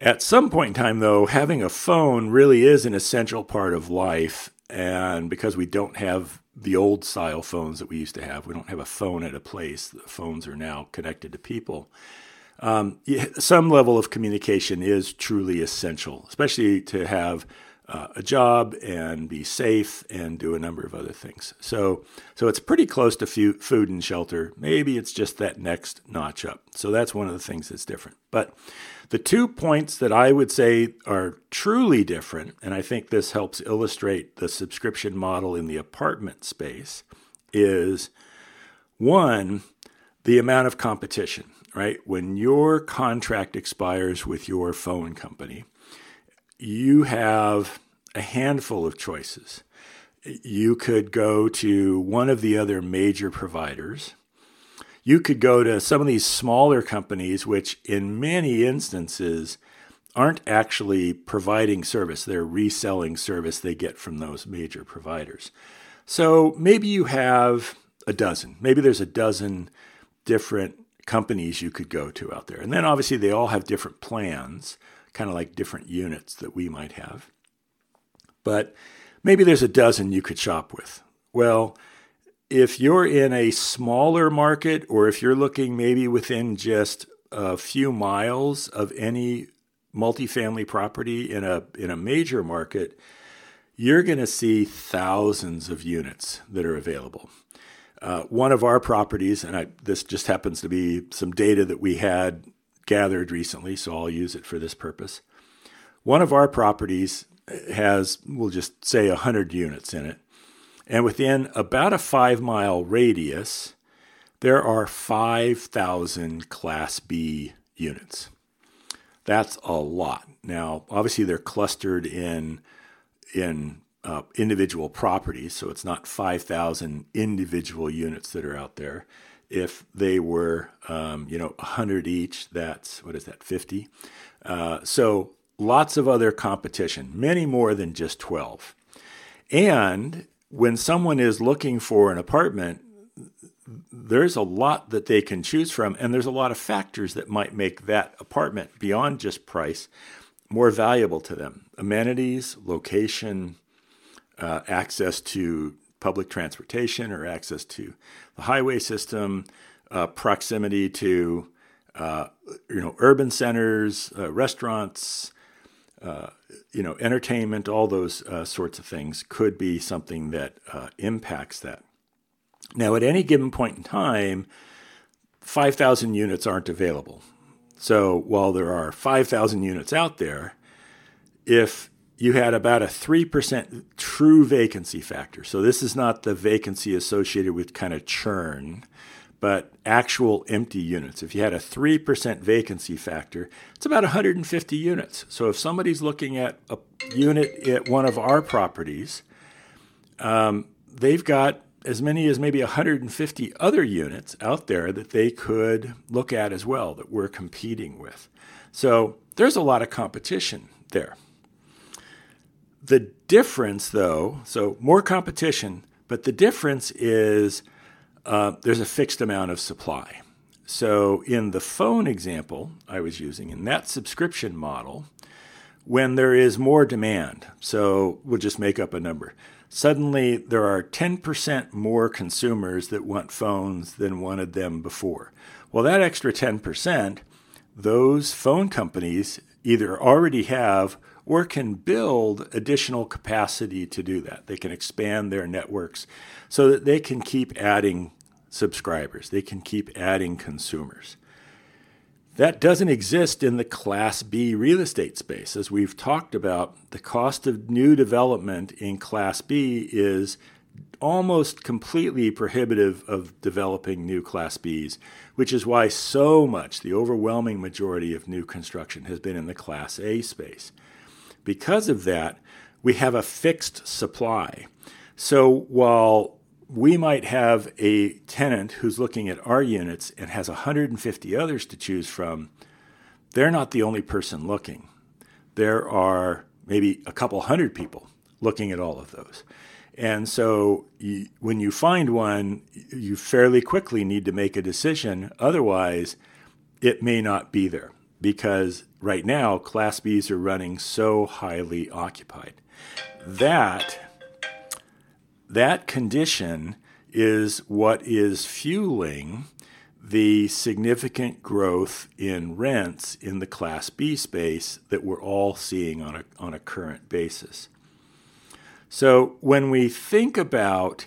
At 0.00 0.20
some 0.20 0.50
point 0.50 0.68
in 0.68 0.74
time, 0.74 1.00
though, 1.00 1.26
having 1.26 1.62
a 1.62 1.70
phone 1.70 2.28
really 2.28 2.64
is 2.64 2.84
an 2.84 2.94
essential 2.94 3.44
part 3.44 3.72
of 3.72 3.88
life. 3.88 4.50
And 4.68 5.30
because 5.30 5.56
we 5.56 5.64
don't 5.64 5.96
have 5.96 6.42
the 6.54 6.76
old 6.76 7.04
style 7.04 7.42
phones 7.42 7.78
that 7.78 7.88
we 7.88 7.98
used 7.98 8.14
to 8.16 8.24
have, 8.24 8.46
we 8.46 8.54
don't 8.54 8.68
have 8.68 8.78
a 8.78 8.84
phone 8.84 9.22
at 9.22 9.34
a 9.34 9.40
place. 9.40 9.88
The 9.88 10.00
phones 10.00 10.46
are 10.46 10.56
now 10.56 10.88
connected 10.92 11.32
to 11.32 11.38
people. 11.38 11.90
Um, 12.60 13.00
some 13.38 13.70
level 13.70 13.98
of 13.98 14.10
communication 14.10 14.82
is 14.82 15.12
truly 15.12 15.60
essential, 15.60 16.26
especially 16.28 16.80
to 16.82 17.06
have 17.06 17.46
uh, 17.88 18.08
a 18.16 18.22
job 18.22 18.74
and 18.82 19.28
be 19.28 19.44
safe 19.44 20.04
and 20.10 20.38
do 20.38 20.54
a 20.54 20.58
number 20.58 20.82
of 20.82 20.94
other 20.94 21.12
things. 21.12 21.54
So, 21.60 22.04
so 22.34 22.48
it's 22.48 22.58
pretty 22.58 22.86
close 22.86 23.14
to 23.16 23.26
food 23.26 23.88
and 23.88 24.02
shelter. 24.02 24.52
Maybe 24.56 24.98
it's 24.98 25.12
just 25.12 25.38
that 25.38 25.58
next 25.58 26.00
notch 26.08 26.44
up. 26.44 26.62
So 26.74 26.90
that's 26.90 27.14
one 27.14 27.28
of 27.28 27.32
the 27.32 27.38
things 27.38 27.68
that's 27.68 27.84
different. 27.84 28.16
But 28.30 28.54
the 29.10 29.18
two 29.18 29.46
points 29.46 29.98
that 29.98 30.12
I 30.12 30.32
would 30.32 30.50
say 30.50 30.94
are 31.06 31.38
truly 31.50 32.02
different, 32.02 32.56
and 32.60 32.74
I 32.74 32.82
think 32.82 33.10
this 33.10 33.32
helps 33.32 33.60
illustrate 33.60 34.36
the 34.36 34.48
subscription 34.48 35.16
model 35.16 35.54
in 35.54 35.66
the 35.66 35.76
apartment 35.76 36.42
space, 36.42 37.04
is 37.52 38.10
one, 38.98 39.62
the 40.24 40.38
amount 40.38 40.66
of 40.66 40.76
competition, 40.76 41.44
right? 41.72 41.98
When 42.04 42.36
your 42.36 42.80
contract 42.80 43.54
expires 43.54 44.26
with 44.26 44.48
your 44.48 44.72
phone 44.72 45.14
company, 45.14 45.64
you 46.58 47.04
have 47.04 47.78
a 48.14 48.20
handful 48.20 48.86
of 48.86 48.98
choices. 48.98 49.62
You 50.24 50.74
could 50.74 51.12
go 51.12 51.48
to 51.48 52.00
one 52.00 52.28
of 52.28 52.40
the 52.40 52.58
other 52.58 52.82
major 52.82 53.30
providers. 53.30 54.14
You 55.04 55.20
could 55.20 55.38
go 55.38 55.62
to 55.62 55.80
some 55.80 56.00
of 56.00 56.06
these 56.06 56.26
smaller 56.26 56.82
companies, 56.82 57.46
which 57.46 57.78
in 57.84 58.18
many 58.18 58.64
instances 58.64 59.58
aren't 60.16 60.40
actually 60.46 61.12
providing 61.12 61.84
service, 61.84 62.24
they're 62.24 62.44
reselling 62.44 63.16
service 63.18 63.60
they 63.60 63.74
get 63.74 63.98
from 63.98 64.16
those 64.16 64.46
major 64.46 64.82
providers. 64.82 65.50
So 66.06 66.54
maybe 66.58 66.88
you 66.88 67.04
have 67.04 67.76
a 68.06 68.14
dozen, 68.14 68.56
maybe 68.58 68.80
there's 68.80 69.00
a 69.00 69.06
dozen 69.06 69.68
different 70.24 70.76
companies 71.04 71.60
you 71.60 71.70
could 71.70 71.90
go 71.90 72.10
to 72.10 72.32
out 72.32 72.46
there. 72.46 72.60
And 72.60 72.72
then 72.72 72.84
obviously 72.84 73.18
they 73.18 73.30
all 73.30 73.48
have 73.48 73.64
different 73.64 74.00
plans, 74.00 74.78
kind 75.16 75.30
of 75.30 75.34
like 75.34 75.56
different 75.56 75.88
units 75.88 76.34
that 76.34 76.54
we 76.54 76.68
might 76.68 76.92
have. 76.92 77.30
But 78.44 78.74
maybe 79.24 79.44
there's 79.44 79.62
a 79.62 79.68
dozen 79.68 80.12
you 80.12 80.20
could 80.20 80.38
shop 80.38 80.74
with. 80.74 81.02
Well, 81.32 81.74
if 82.50 82.78
you're 82.78 83.06
in 83.06 83.32
a 83.32 83.50
smaller 83.50 84.28
market 84.28 84.84
or 84.90 85.08
if 85.08 85.22
you're 85.22 85.34
looking 85.34 85.74
maybe 85.74 86.06
within 86.06 86.54
just 86.54 87.06
a 87.32 87.56
few 87.56 87.92
miles 87.92 88.68
of 88.68 88.92
any 88.96 89.48
multifamily 89.94 90.66
property 90.66 91.32
in 91.32 91.44
a 91.44 91.62
in 91.78 91.90
a 91.90 91.96
major 91.96 92.44
market, 92.44 93.00
you're 93.74 94.02
going 94.02 94.18
to 94.18 94.26
see 94.26 94.66
thousands 94.66 95.70
of 95.70 95.82
units 95.82 96.42
that 96.46 96.66
are 96.66 96.76
available. 96.76 97.30
Uh, 98.02 98.24
one 98.24 98.52
of 98.52 98.62
our 98.62 98.78
properties, 98.78 99.42
and 99.42 99.56
I, 99.56 99.68
this 99.82 100.04
just 100.04 100.26
happens 100.26 100.60
to 100.60 100.68
be 100.68 101.06
some 101.10 101.32
data 101.32 101.64
that 101.64 101.80
we 101.80 101.96
had 101.96 102.44
gathered 102.86 103.30
recently, 103.30 103.76
so 103.76 103.96
I'll 103.96 104.10
use 104.10 104.34
it 104.34 104.46
for 104.46 104.58
this 104.58 104.74
purpose. 104.74 105.20
One 106.02 106.22
of 106.22 106.32
our 106.32 106.48
properties 106.48 107.26
has, 107.72 108.18
we'll 108.26 108.50
just 108.50 108.84
say, 108.84 109.08
100 109.08 109.52
units 109.52 109.92
in 109.92 110.06
it. 110.06 110.18
And 110.86 111.04
within 111.04 111.50
about 111.54 111.92
a 111.92 111.98
five 111.98 112.40
mile 112.40 112.84
radius, 112.84 113.74
there 114.40 114.62
are 114.62 114.86
5,000 114.86 116.48
Class 116.48 117.00
B 117.00 117.54
units. 117.74 118.28
That's 119.24 119.56
a 119.64 119.72
lot. 119.72 120.28
Now, 120.42 120.84
obviously, 120.88 121.24
they're 121.24 121.38
clustered 121.38 122.06
in 122.06 122.60
in 123.34 123.80
uh, 124.04 124.22
individual 124.36 124.88
properties, 124.88 125.52
so 125.52 125.68
it's 125.68 125.84
not 125.84 126.06
5,000 126.06 127.06
individual 127.12 127.90
units 127.90 128.30
that 128.30 128.44
are 128.44 128.56
out 128.56 128.76
there. 128.76 129.04
If 129.48 129.84
they 129.94 130.18
were, 130.18 130.70
um, 130.88 131.26
you 131.28 131.38
know, 131.38 131.54
100 131.58 132.06
each, 132.06 132.50
that's 132.50 133.04
what 133.04 133.14
is 133.14 133.24
that, 133.24 133.42
50? 133.42 133.88
Uh, 134.44 134.80
so 134.82 135.32
lots 135.58 135.96
of 135.96 136.08
other 136.08 136.32
competition, 136.32 137.10
many 137.14 137.46
more 137.46 137.74
than 137.74 137.94
just 137.94 138.18
12. 138.18 138.74
And 139.50 140.26
when 140.48 140.76
someone 140.76 141.20
is 141.20 141.40
looking 141.40 141.78
for 141.78 142.10
an 142.10 142.18
apartment, 142.18 142.82
there's 143.92 144.36
a 144.36 144.42
lot 144.42 144.90
that 144.90 145.06
they 145.06 145.20
can 145.22 145.42
choose 145.42 145.70
from, 145.70 145.96
and 145.98 146.14
there's 146.14 146.26
a 146.26 146.30
lot 146.30 146.50
of 146.50 146.58
factors 146.58 147.14
that 147.14 147.28
might 147.28 147.54
make 147.54 147.86
that 147.86 148.14
apartment 148.20 148.78
beyond 148.78 149.20
just 149.20 149.46
price 149.46 149.88
more 150.48 150.70
valuable 150.70 151.20
to 151.20 151.34
them 151.34 151.66
amenities, 151.76 152.56
location, 152.64 153.56
uh, 154.38 154.60
access 154.68 155.20
to 155.20 155.74
public 156.00 156.28
transportation 156.28 157.12
or 157.12 157.26
access 157.26 157.64
to 157.64 157.94
the 158.36 158.42
highway 158.42 158.78
system, 158.78 159.44
uh, 159.90 160.06
proximity 160.06 160.88
to 160.90 161.48
uh, 161.94 162.28
you 162.68 162.80
know 162.80 162.94
urban 162.98 163.30
centers, 163.30 164.12
uh, 164.18 164.30
restaurants, 164.30 165.32
uh, 166.02 166.28
you 166.72 166.82
know 166.82 166.96
entertainment, 167.00 167.68
all 167.68 167.86
those 167.86 168.22
uh, 168.26 168.44
sorts 168.44 168.78
of 168.78 168.84
things 168.84 169.24
could 169.28 169.56
be 169.56 169.78
something 169.78 170.30
that 170.30 170.54
impacts 170.98 171.60
that. 171.60 171.82
Now, 172.74 172.94
at 172.94 173.02
any 173.02 173.22
given 173.22 173.50
point 173.50 173.76
in 173.76 173.82
time, 173.84 174.46
5,000 175.40 176.14
units 176.14 176.46
aren't 176.46 176.68
available. 176.68 177.22
So 177.78 178.16
while 178.16 178.52
there 178.52 178.72
are 178.72 178.90
5,000 178.90 179.62
units 179.62 179.92
out 179.92 180.18
there, 180.18 180.54
if 181.46 181.90
you 182.18 182.32
had 182.32 182.54
about 182.54 182.82
a 182.82 182.86
3% 182.86 183.84
true 183.96 184.44
vacancy 184.44 185.00
factor. 185.00 185.44
So 185.44 185.60
this 185.60 185.82
is 185.82 185.94
not 185.94 186.22
the 186.22 186.34
vacancy 186.34 186.94
associated 186.94 187.52
with 187.52 187.74
kind 187.74 187.92
of 187.92 188.06
churn, 188.06 188.84
but 189.38 189.72
actual 189.84 190.44
empty 190.48 190.78
units. 190.78 191.22
If 191.22 191.34
you 191.34 191.42
had 191.42 191.52
a 191.52 191.58
3% 191.58 192.38
vacancy 192.38 192.96
factor, 192.96 193.50
it's 193.74 193.84
about 193.84 194.02
150 194.02 194.76
units. 194.76 195.26
So 195.28 195.50
if 195.50 195.58
somebody's 195.58 196.00
looking 196.00 196.38
at 196.38 196.58
a 196.70 196.78
unit 197.14 197.68
at 197.68 197.88
one 197.88 198.06
of 198.06 198.18
our 198.18 198.40
properties, 198.40 199.22
um, 200.18 200.66
they've 200.90 201.24
got 201.24 201.60
as 201.84 202.00
many 202.00 202.26
as 202.26 202.38
maybe 202.38 202.60
150 202.60 203.52
other 203.60 203.84
units 203.84 204.36
out 204.40 204.66
there 204.66 204.90
that 204.90 205.10
they 205.10 205.30
could 205.30 205.94
look 206.10 206.32
at 206.32 206.52
as 206.52 206.64
well 206.64 206.94
that 206.94 207.12
we're 207.12 207.28
competing 207.28 207.98
with. 207.98 208.28
So 208.72 209.16
there's 209.36 209.54
a 209.54 209.60
lot 209.60 209.82
of 209.82 209.90
competition 209.90 210.68
there. 210.90 211.16
The 212.82 213.10
difference, 213.28 213.88
though, 213.88 214.40
so 214.44 214.76
more 214.80 215.02
competition, 215.02 215.84
but 216.08 216.22
the 216.22 216.32
difference 216.32 216.90
is 216.92 217.62
uh, 218.24 218.52
there's 218.62 218.80
a 218.80 218.86
fixed 218.86 219.20
amount 219.20 219.50
of 219.50 219.60
supply. 219.60 220.20
So 220.66 221.22
in 221.22 221.52
the 221.52 221.60
phone 221.60 222.06
example 222.06 222.72
I 222.88 223.00
was 223.00 223.20
using, 223.20 223.50
in 223.50 223.64
that 223.64 223.88
subscription 223.88 224.56
model, 224.56 225.04
when 225.84 226.16
there 226.16 226.34
is 226.34 226.58
more 226.58 226.84
demand, 226.84 227.46
so 227.60 228.18
we'll 228.24 228.38
just 228.38 228.58
make 228.58 228.78
up 228.78 228.92
a 228.92 229.00
number 229.00 229.34
suddenly 229.68 230.36
there 230.36 230.64
are 230.64 230.82
10% 230.82 231.72
more 231.72 232.08
consumers 232.08 232.88
that 232.88 233.04
want 233.04 233.30
phones 233.30 233.94
than 233.94 234.20
wanted 234.20 234.52
them 234.52 234.82
before. 234.82 235.32
Well, 235.72 235.84
that 235.84 236.00
extra 236.00 236.32
10%, 236.32 237.18
those 237.76 238.32
phone 238.32 238.68
companies 238.68 239.40
either 239.64 240.00
already 240.00 240.44
have 240.44 240.96
or 241.26 241.44
can 241.44 241.74
build 241.74 242.48
additional 242.52 243.04
capacity 243.04 243.84
to 243.84 244.02
do 244.02 244.20
that. 244.22 244.46
They 244.46 244.56
can 244.56 244.70
expand 244.70 245.32
their 245.32 245.46
networks 245.46 246.06
so 246.48 246.70
that 246.70 246.84
they 246.84 247.00
can 247.00 247.20
keep 247.20 247.60
adding 247.60 248.12
subscribers, 248.48 249.28
they 249.28 249.42
can 249.42 249.60
keep 249.60 249.90
adding 249.98 250.36
consumers. 250.36 251.16
That 252.36 252.60
doesn't 252.60 252.88
exist 252.88 253.42
in 253.42 253.56
the 253.56 253.64
Class 253.64 254.22
B 254.22 254.54
real 254.54 254.80
estate 254.80 255.16
space. 255.16 255.56
As 255.56 255.70
we've 255.70 255.96
talked 255.96 256.34
about, 256.34 256.90
the 256.90 256.98
cost 256.98 257.46
of 257.46 257.70
new 257.70 257.96
development 257.96 258.72
in 258.72 258.98
Class 258.98 259.40
B 259.40 259.88
is 259.90 260.36
almost 261.00 261.64
completely 261.64 262.30
prohibitive 262.30 263.02
of 263.08 263.38
developing 263.40 264.04
new 264.04 264.22
Class 264.22 264.58
Bs, 264.58 264.98
which 265.34 265.52
is 265.52 265.66
why 265.66 265.88
so 265.88 266.46
much, 266.46 266.80
the 266.80 266.92
overwhelming 266.92 267.60
majority 267.60 268.14
of 268.14 268.28
new 268.28 268.44
construction 268.44 269.04
has 269.04 269.18
been 269.18 269.36
in 269.36 269.46
the 269.46 269.54
Class 269.54 269.98
A 269.98 270.20
space. 270.20 270.72
Because 271.46 271.88
of 271.88 272.04
that, 272.04 272.38
we 272.82 272.92
have 272.94 273.14
a 273.14 273.22
fixed 273.22 273.86
supply. 273.86 274.66
So 275.16 275.60
while 275.68 276.36
we 276.68 276.96
might 276.96 277.24
have 277.24 277.72
a 277.78 278.14
tenant 278.20 278.72
who's 278.72 278.98
looking 278.98 279.28
at 279.28 279.44
our 279.46 279.62
units 279.62 280.10
and 280.18 280.30
has 280.30 280.48
150 280.48 281.36
others 281.36 281.64
to 281.66 281.76
choose 281.76 282.08
from. 282.08 282.50
They're 283.34 283.50
not 283.50 283.70
the 283.70 283.82
only 283.82 284.02
person 284.02 284.46
looking. 284.46 284.88
There 285.54 285.88
are 285.88 286.44
maybe 286.66 287.02
a 287.06 287.12
couple 287.12 287.40
hundred 287.42 287.74
people 287.74 288.08
looking 288.40 288.72
at 288.72 288.80
all 288.80 288.98
of 288.98 289.12
those. 289.12 289.44
And 289.96 290.28
so 290.28 290.86
you, 290.98 291.28
when 291.40 291.60
you 291.60 291.70
find 291.70 292.10
one, 292.10 292.62
you 292.90 293.16
fairly 293.16 293.62
quickly 293.62 294.04
need 294.04 294.24
to 294.24 294.32
make 294.32 294.56
a 294.56 294.62
decision. 294.62 295.30
Otherwise, 295.38 296.16
it 296.82 297.02
may 297.02 297.22
not 297.22 297.52
be 297.52 297.68
there 297.68 297.92
because 298.20 298.84
right 299.06 299.24
now, 299.24 299.56
Class 299.56 300.00
Bs 300.00 300.32
are 300.32 300.36
running 300.36 300.78
so 300.78 301.26
highly 301.26 301.88
occupied. 301.90 302.54
That 303.24 304.00
that 305.48 305.86
condition 305.86 306.74
is 307.12 307.58
what 307.68 308.02
is 308.02 308.44
fueling 308.44 309.44
the 310.02 310.48
significant 310.48 311.40
growth 311.40 312.08
in 312.18 312.56
rents 312.56 313.14
in 313.20 313.38
the 313.38 313.46
Class 313.46 313.90
B 313.90 314.16
space 314.16 314.80
that 314.88 315.04
we're 315.04 315.22
all 315.22 315.54
seeing 315.54 316.02
on 316.02 316.16
a, 316.16 316.24
on 316.38 316.52
a 316.52 316.58
current 316.58 317.08
basis. 317.08 317.68
So, 318.88 319.36
when 319.40 319.70
we 319.70 319.88
think 319.88 320.36
about 320.36 321.06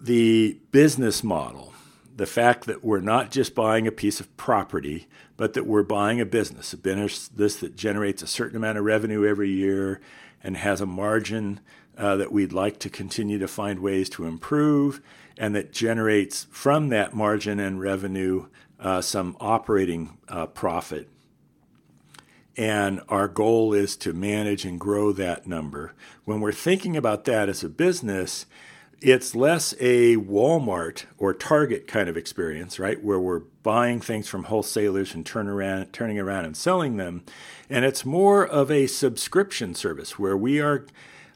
the 0.00 0.58
business 0.70 1.24
model, 1.24 1.72
the 2.16 2.26
fact 2.26 2.66
that 2.66 2.84
we're 2.84 3.00
not 3.00 3.30
just 3.30 3.54
buying 3.54 3.86
a 3.86 3.92
piece 3.92 4.20
of 4.20 4.36
property, 4.36 5.08
but 5.36 5.54
that 5.54 5.66
we're 5.66 5.82
buying 5.82 6.20
a 6.20 6.26
business, 6.26 6.72
a 6.72 6.76
business 6.76 7.56
that 7.56 7.76
generates 7.76 8.22
a 8.22 8.26
certain 8.26 8.56
amount 8.56 8.78
of 8.78 8.84
revenue 8.84 9.26
every 9.26 9.50
year 9.50 10.00
and 10.42 10.56
has 10.56 10.80
a 10.80 10.86
margin 10.86 11.60
uh, 11.96 12.16
that 12.16 12.32
we'd 12.32 12.52
like 12.52 12.78
to 12.80 12.90
continue 12.90 13.38
to 13.38 13.48
find 13.48 13.80
ways 13.80 14.08
to 14.10 14.26
improve, 14.26 15.00
and 15.36 15.54
that 15.54 15.72
generates 15.72 16.46
from 16.50 16.88
that 16.88 17.14
margin 17.14 17.58
and 17.58 17.80
revenue 17.80 18.46
uh, 18.80 19.00
some 19.00 19.36
operating 19.40 20.18
uh, 20.28 20.46
profit. 20.46 21.08
And 22.56 23.00
our 23.08 23.26
goal 23.26 23.72
is 23.72 23.96
to 23.96 24.12
manage 24.12 24.64
and 24.64 24.78
grow 24.78 25.12
that 25.12 25.46
number. 25.46 25.94
When 26.24 26.40
we're 26.40 26.52
thinking 26.52 26.96
about 26.96 27.24
that 27.24 27.48
as 27.48 27.64
a 27.64 27.68
business, 27.68 28.46
it's 29.00 29.34
less 29.34 29.74
a 29.80 30.16
Walmart 30.16 31.04
or 31.18 31.34
Target 31.34 31.86
kind 31.86 32.08
of 32.08 32.16
experience, 32.16 32.78
right, 32.78 33.02
where 33.02 33.20
we're 33.20 33.42
buying 33.62 34.00
things 34.00 34.28
from 34.28 34.44
wholesalers 34.44 35.14
and 35.14 35.24
turn 35.24 35.48
around, 35.48 35.92
turning 35.92 36.18
around 36.18 36.44
and 36.44 36.56
selling 36.56 36.96
them, 36.96 37.22
and 37.68 37.84
it's 37.84 38.04
more 38.04 38.46
of 38.46 38.70
a 38.70 38.86
subscription 38.86 39.74
service 39.74 40.18
where 40.18 40.36
we 40.36 40.60
are 40.60 40.86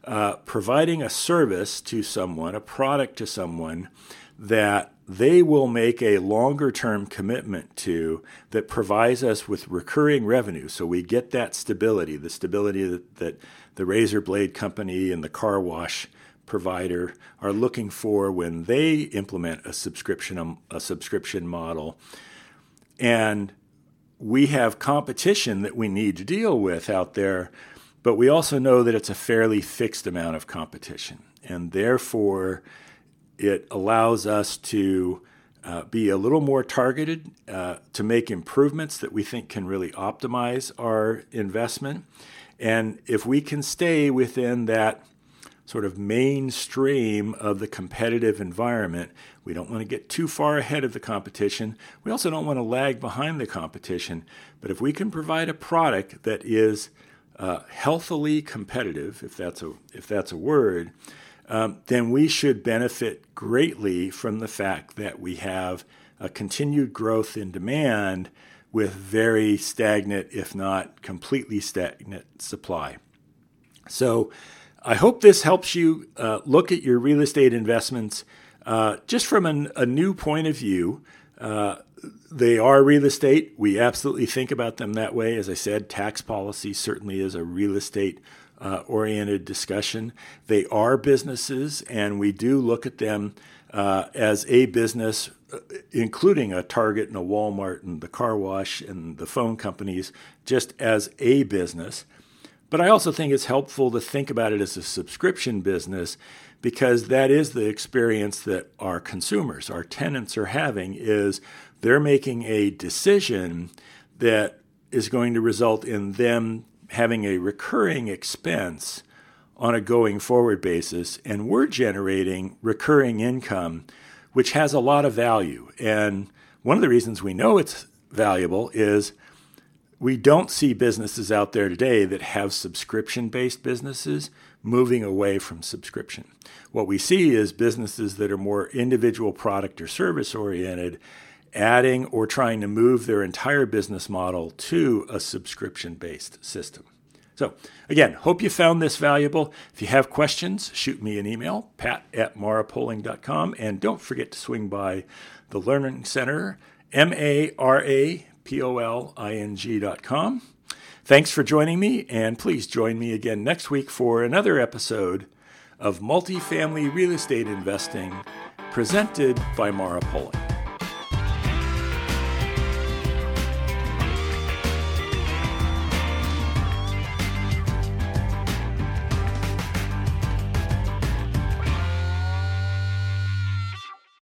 uh, 0.05 0.37
providing 0.37 1.01
a 1.01 1.09
service 1.09 1.81
to 1.81 2.01
someone, 2.03 2.55
a 2.55 2.61
product 2.61 3.17
to 3.17 3.27
someone 3.27 3.89
that 4.37 4.93
they 5.07 5.41
will 5.41 5.67
make 5.67 6.01
a 6.01 6.19
longer 6.19 6.71
term 6.71 7.05
commitment 7.05 7.75
to 7.75 8.23
that 8.51 8.67
provides 8.67 9.23
us 9.23 9.47
with 9.47 9.67
recurring 9.67 10.25
revenue. 10.25 10.67
So 10.67 10.85
we 10.85 11.01
get 11.01 11.31
that 11.31 11.55
stability, 11.55 12.15
the 12.15 12.29
stability 12.29 12.87
that, 12.87 13.15
that 13.15 13.39
the 13.75 13.85
razor 13.85 14.21
blade 14.21 14.53
company 14.53 15.11
and 15.11 15.23
the 15.23 15.29
car 15.29 15.59
wash 15.59 16.07
provider 16.49 17.13
are 17.41 17.53
looking 17.53 17.89
for 17.89 18.29
when 18.31 18.65
they 18.65 19.01
implement 19.01 19.65
a 19.65 19.71
subscription 19.71 20.37
um, 20.37 20.57
a 20.69 20.81
subscription 20.81 21.47
model. 21.47 21.97
And 22.99 23.53
we 24.19 24.47
have 24.47 24.79
competition 24.79 25.61
that 25.61 25.77
we 25.77 25.87
need 25.87 26.17
to 26.17 26.25
deal 26.25 26.59
with 26.59 26.89
out 26.89 27.13
there 27.13 27.51
but 28.03 28.15
we 28.15 28.29
also 28.29 28.59
know 28.59 28.83
that 28.83 28.95
it's 28.95 29.09
a 29.09 29.15
fairly 29.15 29.61
fixed 29.61 30.07
amount 30.07 30.35
of 30.35 30.47
competition. 30.47 31.19
And 31.43 31.71
therefore 31.71 32.63
it 33.37 33.67
allows 33.71 34.25
us 34.25 34.57
to 34.57 35.21
uh, 35.63 35.83
be 35.83 36.09
a 36.09 36.17
little 36.17 36.41
more 36.41 36.63
targeted 36.63 37.31
uh, 37.47 37.77
to 37.93 38.03
make 38.03 38.31
improvements 38.31 38.97
that 38.97 39.11
we 39.11 39.23
think 39.23 39.49
can 39.49 39.67
really 39.67 39.91
optimize 39.91 40.71
our 40.77 41.23
investment. 41.31 42.05
And 42.59 42.99
if 43.05 43.25
we 43.25 43.41
can 43.41 43.61
stay 43.61 44.09
within 44.09 44.65
that 44.65 45.03
sort 45.69 45.85
of 45.85 45.99
mainstream 45.99 47.35
of 47.35 47.59
the 47.59 47.67
competitive 47.67 48.41
environment. 48.41 49.11
We 49.43 49.53
don't 49.53 49.69
want 49.69 49.81
to 49.81 49.87
get 49.87 50.09
too 50.09 50.27
far 50.27 50.57
ahead 50.57 50.83
of 50.83 50.93
the 50.93 50.99
competition. 50.99 51.77
We 52.03 52.11
also 52.11 52.31
don't 52.31 52.47
want 52.47 52.57
to 52.57 52.63
lag 52.63 52.99
behind 52.99 53.39
the 53.39 53.45
competition. 53.45 54.25
But 54.61 54.71
if 54.71 54.81
we 54.81 54.91
can 54.91 55.11
provide 55.11 55.47
a 55.47 55.53
product 55.53 56.23
that 56.23 56.43
is 56.43 56.89
uh, 57.37 57.59
healthily 57.69 58.41
competitive, 58.41 59.21
if 59.21 59.37
that's 59.37 59.61
a 59.61 59.73
if 59.93 60.07
that's 60.07 60.31
a 60.31 60.37
word, 60.37 60.91
um, 61.47 61.81
then 61.85 62.09
we 62.09 62.27
should 62.27 62.63
benefit 62.63 63.35
greatly 63.35 64.09
from 64.09 64.39
the 64.39 64.47
fact 64.47 64.95
that 64.95 65.19
we 65.19 65.35
have 65.35 65.85
a 66.19 66.29
continued 66.29 66.93
growth 66.93 67.37
in 67.37 67.51
demand 67.51 68.31
with 68.71 68.93
very 68.95 69.55
stagnant, 69.55 70.29
if 70.31 70.55
not 70.55 71.03
completely 71.03 71.59
stagnant, 71.59 72.41
supply. 72.41 72.97
So 73.87 74.31
I 74.81 74.95
hope 74.95 75.21
this 75.21 75.43
helps 75.43 75.75
you 75.75 76.07
uh, 76.15 76.39
look 76.45 76.71
at 76.71 76.83
your 76.83 76.99
real 76.99 77.21
estate 77.21 77.53
investments 77.53 78.23
uh, 78.65 78.97
just 79.07 79.25
from 79.25 79.45
an, 79.45 79.71
a 79.75 79.85
new 79.85 80.13
point 80.13 80.47
of 80.47 80.57
view. 80.57 81.01
Uh, 81.37 81.77
they 82.31 82.57
are 82.57 82.83
real 82.83 83.03
estate. 83.05 83.53
We 83.57 83.79
absolutely 83.79 84.25
think 84.25 84.51
about 84.51 84.77
them 84.77 84.93
that 84.93 85.13
way. 85.13 85.35
As 85.35 85.49
I 85.49 85.53
said, 85.53 85.89
tax 85.89 86.21
policy 86.21 86.73
certainly 86.73 87.19
is 87.19 87.35
a 87.35 87.43
real 87.43 87.75
estate 87.75 88.19
uh, 88.61 88.83
oriented 88.87 89.43
discussion. 89.43 90.13
They 90.47 90.65
are 90.67 90.97
businesses, 90.97 91.81
and 91.83 92.19
we 92.19 92.31
do 92.31 92.59
look 92.59 92.85
at 92.85 92.99
them 92.99 93.35
uh, 93.73 94.05
as 94.13 94.45
a 94.47 94.67
business, 94.67 95.29
uh, 95.51 95.59
including 95.91 96.53
a 96.53 96.63
Target 96.63 97.07
and 97.07 97.17
a 97.17 97.21
Walmart 97.21 97.83
and 97.83 98.01
the 98.01 98.07
car 98.07 98.37
wash 98.37 98.81
and 98.81 99.17
the 99.17 99.25
phone 99.25 99.57
companies, 99.57 100.13
just 100.45 100.73
as 100.79 101.09
a 101.19 101.43
business. 101.43 102.05
But 102.69 102.81
I 102.81 102.89
also 102.89 103.11
think 103.11 103.33
it's 103.33 103.45
helpful 103.45 103.89
to 103.91 103.99
think 103.99 104.29
about 104.29 104.53
it 104.53 104.61
as 104.61 104.77
a 104.77 104.83
subscription 104.83 105.61
business 105.61 106.17
because 106.61 107.07
that 107.07 107.31
is 107.31 107.51
the 107.51 107.67
experience 107.67 108.41
that 108.41 108.71
our 108.79 108.99
consumers, 108.99 109.69
our 109.69 109.83
tenants 109.83 110.37
are 110.37 110.47
having 110.47 110.93
is 110.93 111.41
they're 111.81 111.99
making 111.99 112.43
a 112.43 112.69
decision 112.69 113.71
that 114.19 114.59
is 114.91 115.09
going 115.09 115.33
to 115.33 115.41
result 115.41 115.85
in 115.85 116.13
them 116.13 116.65
having 116.89 117.23
a 117.23 117.37
recurring 117.37 118.07
expense 118.07 119.03
on 119.57 119.73
a 119.73 119.81
going 119.81 120.19
forward 120.19 120.61
basis. 120.61 121.19
And 121.23 121.47
we're 121.47 121.67
generating 121.67 122.57
recurring 122.61 123.19
income 123.19 123.85
which 124.33 124.51
has 124.51 124.73
a 124.73 124.79
lot 124.79 125.05
of 125.05 125.13
value. 125.13 125.69
And 125.79 126.29
one 126.61 126.77
of 126.77 126.81
the 126.81 126.89
reasons 126.89 127.23
we 127.23 127.33
know 127.33 127.57
it's 127.57 127.87
valuable 128.11 128.69
is 128.73 129.13
we 129.99 130.15
don't 130.15 130.49
see 130.49 130.73
businesses 130.73 131.31
out 131.31 131.51
there 131.51 131.69
today 131.69 132.05
that 132.05 132.21
have 132.21 132.53
subscription 132.53 133.29
based 133.29 133.63
businesses 133.63 134.29
moving 134.63 135.03
away 135.03 135.39
from 135.39 135.61
subscription. 135.61 136.31
What 136.71 136.87
we 136.87 136.97
see 136.97 137.35
is 137.35 137.53
businesses 137.53 138.17
that 138.17 138.31
are 138.31 138.37
more 138.37 138.69
individual 138.69 139.33
product 139.33 139.81
or 139.81 139.87
service 139.87 140.33
oriented 140.33 140.99
adding 141.53 142.05
or 142.05 142.27
trying 142.27 142.61
to 142.61 142.67
move 142.67 143.05
their 143.05 143.23
entire 143.23 143.65
business 143.65 144.09
model 144.09 144.51
to 144.51 145.05
a 145.09 145.19
subscription 145.19 145.95
based 145.95 146.43
system. 146.43 146.83
So, 147.35 147.53
again, 147.87 148.13
hope 148.13 148.41
you 148.41 148.49
found 148.49 148.81
this 148.81 148.97
valuable. 148.97 149.53
If 149.73 149.81
you 149.81 149.87
have 149.87 150.09
questions, 150.09 150.71
shoot 150.73 151.01
me 151.01 151.17
an 151.17 151.25
email, 151.25 151.71
pat 151.77 152.05
at 152.13 152.37
marapoling.com. 152.37 153.55
And 153.57 153.79
don't 153.79 154.01
forget 154.01 154.31
to 154.31 154.37
swing 154.37 154.67
by 154.67 155.05
the 155.49 155.59
Learning 155.59 156.03
Center, 156.03 156.59
M 156.91 157.13
A 157.13 157.51
R 157.57 157.81
A 157.81 158.27
P-O-L-I-N-G.com. 158.49 160.41
Thanks 161.05 161.29
for 161.29 161.43
joining 161.43 161.79
me, 161.79 162.07
and 162.09 162.39
please 162.39 162.65
join 162.65 162.97
me 162.97 163.13
again 163.13 163.43
next 163.43 163.69
week 163.69 163.91
for 163.91 164.23
another 164.23 164.59
episode 164.59 165.27
of 165.79 165.99
Multifamily 165.99 166.91
Real 166.91 167.11
Estate 167.11 167.45
Investing 167.45 168.11
presented 168.71 169.39
by 169.55 169.69
Mara 169.69 169.99
Poling. 169.99 170.58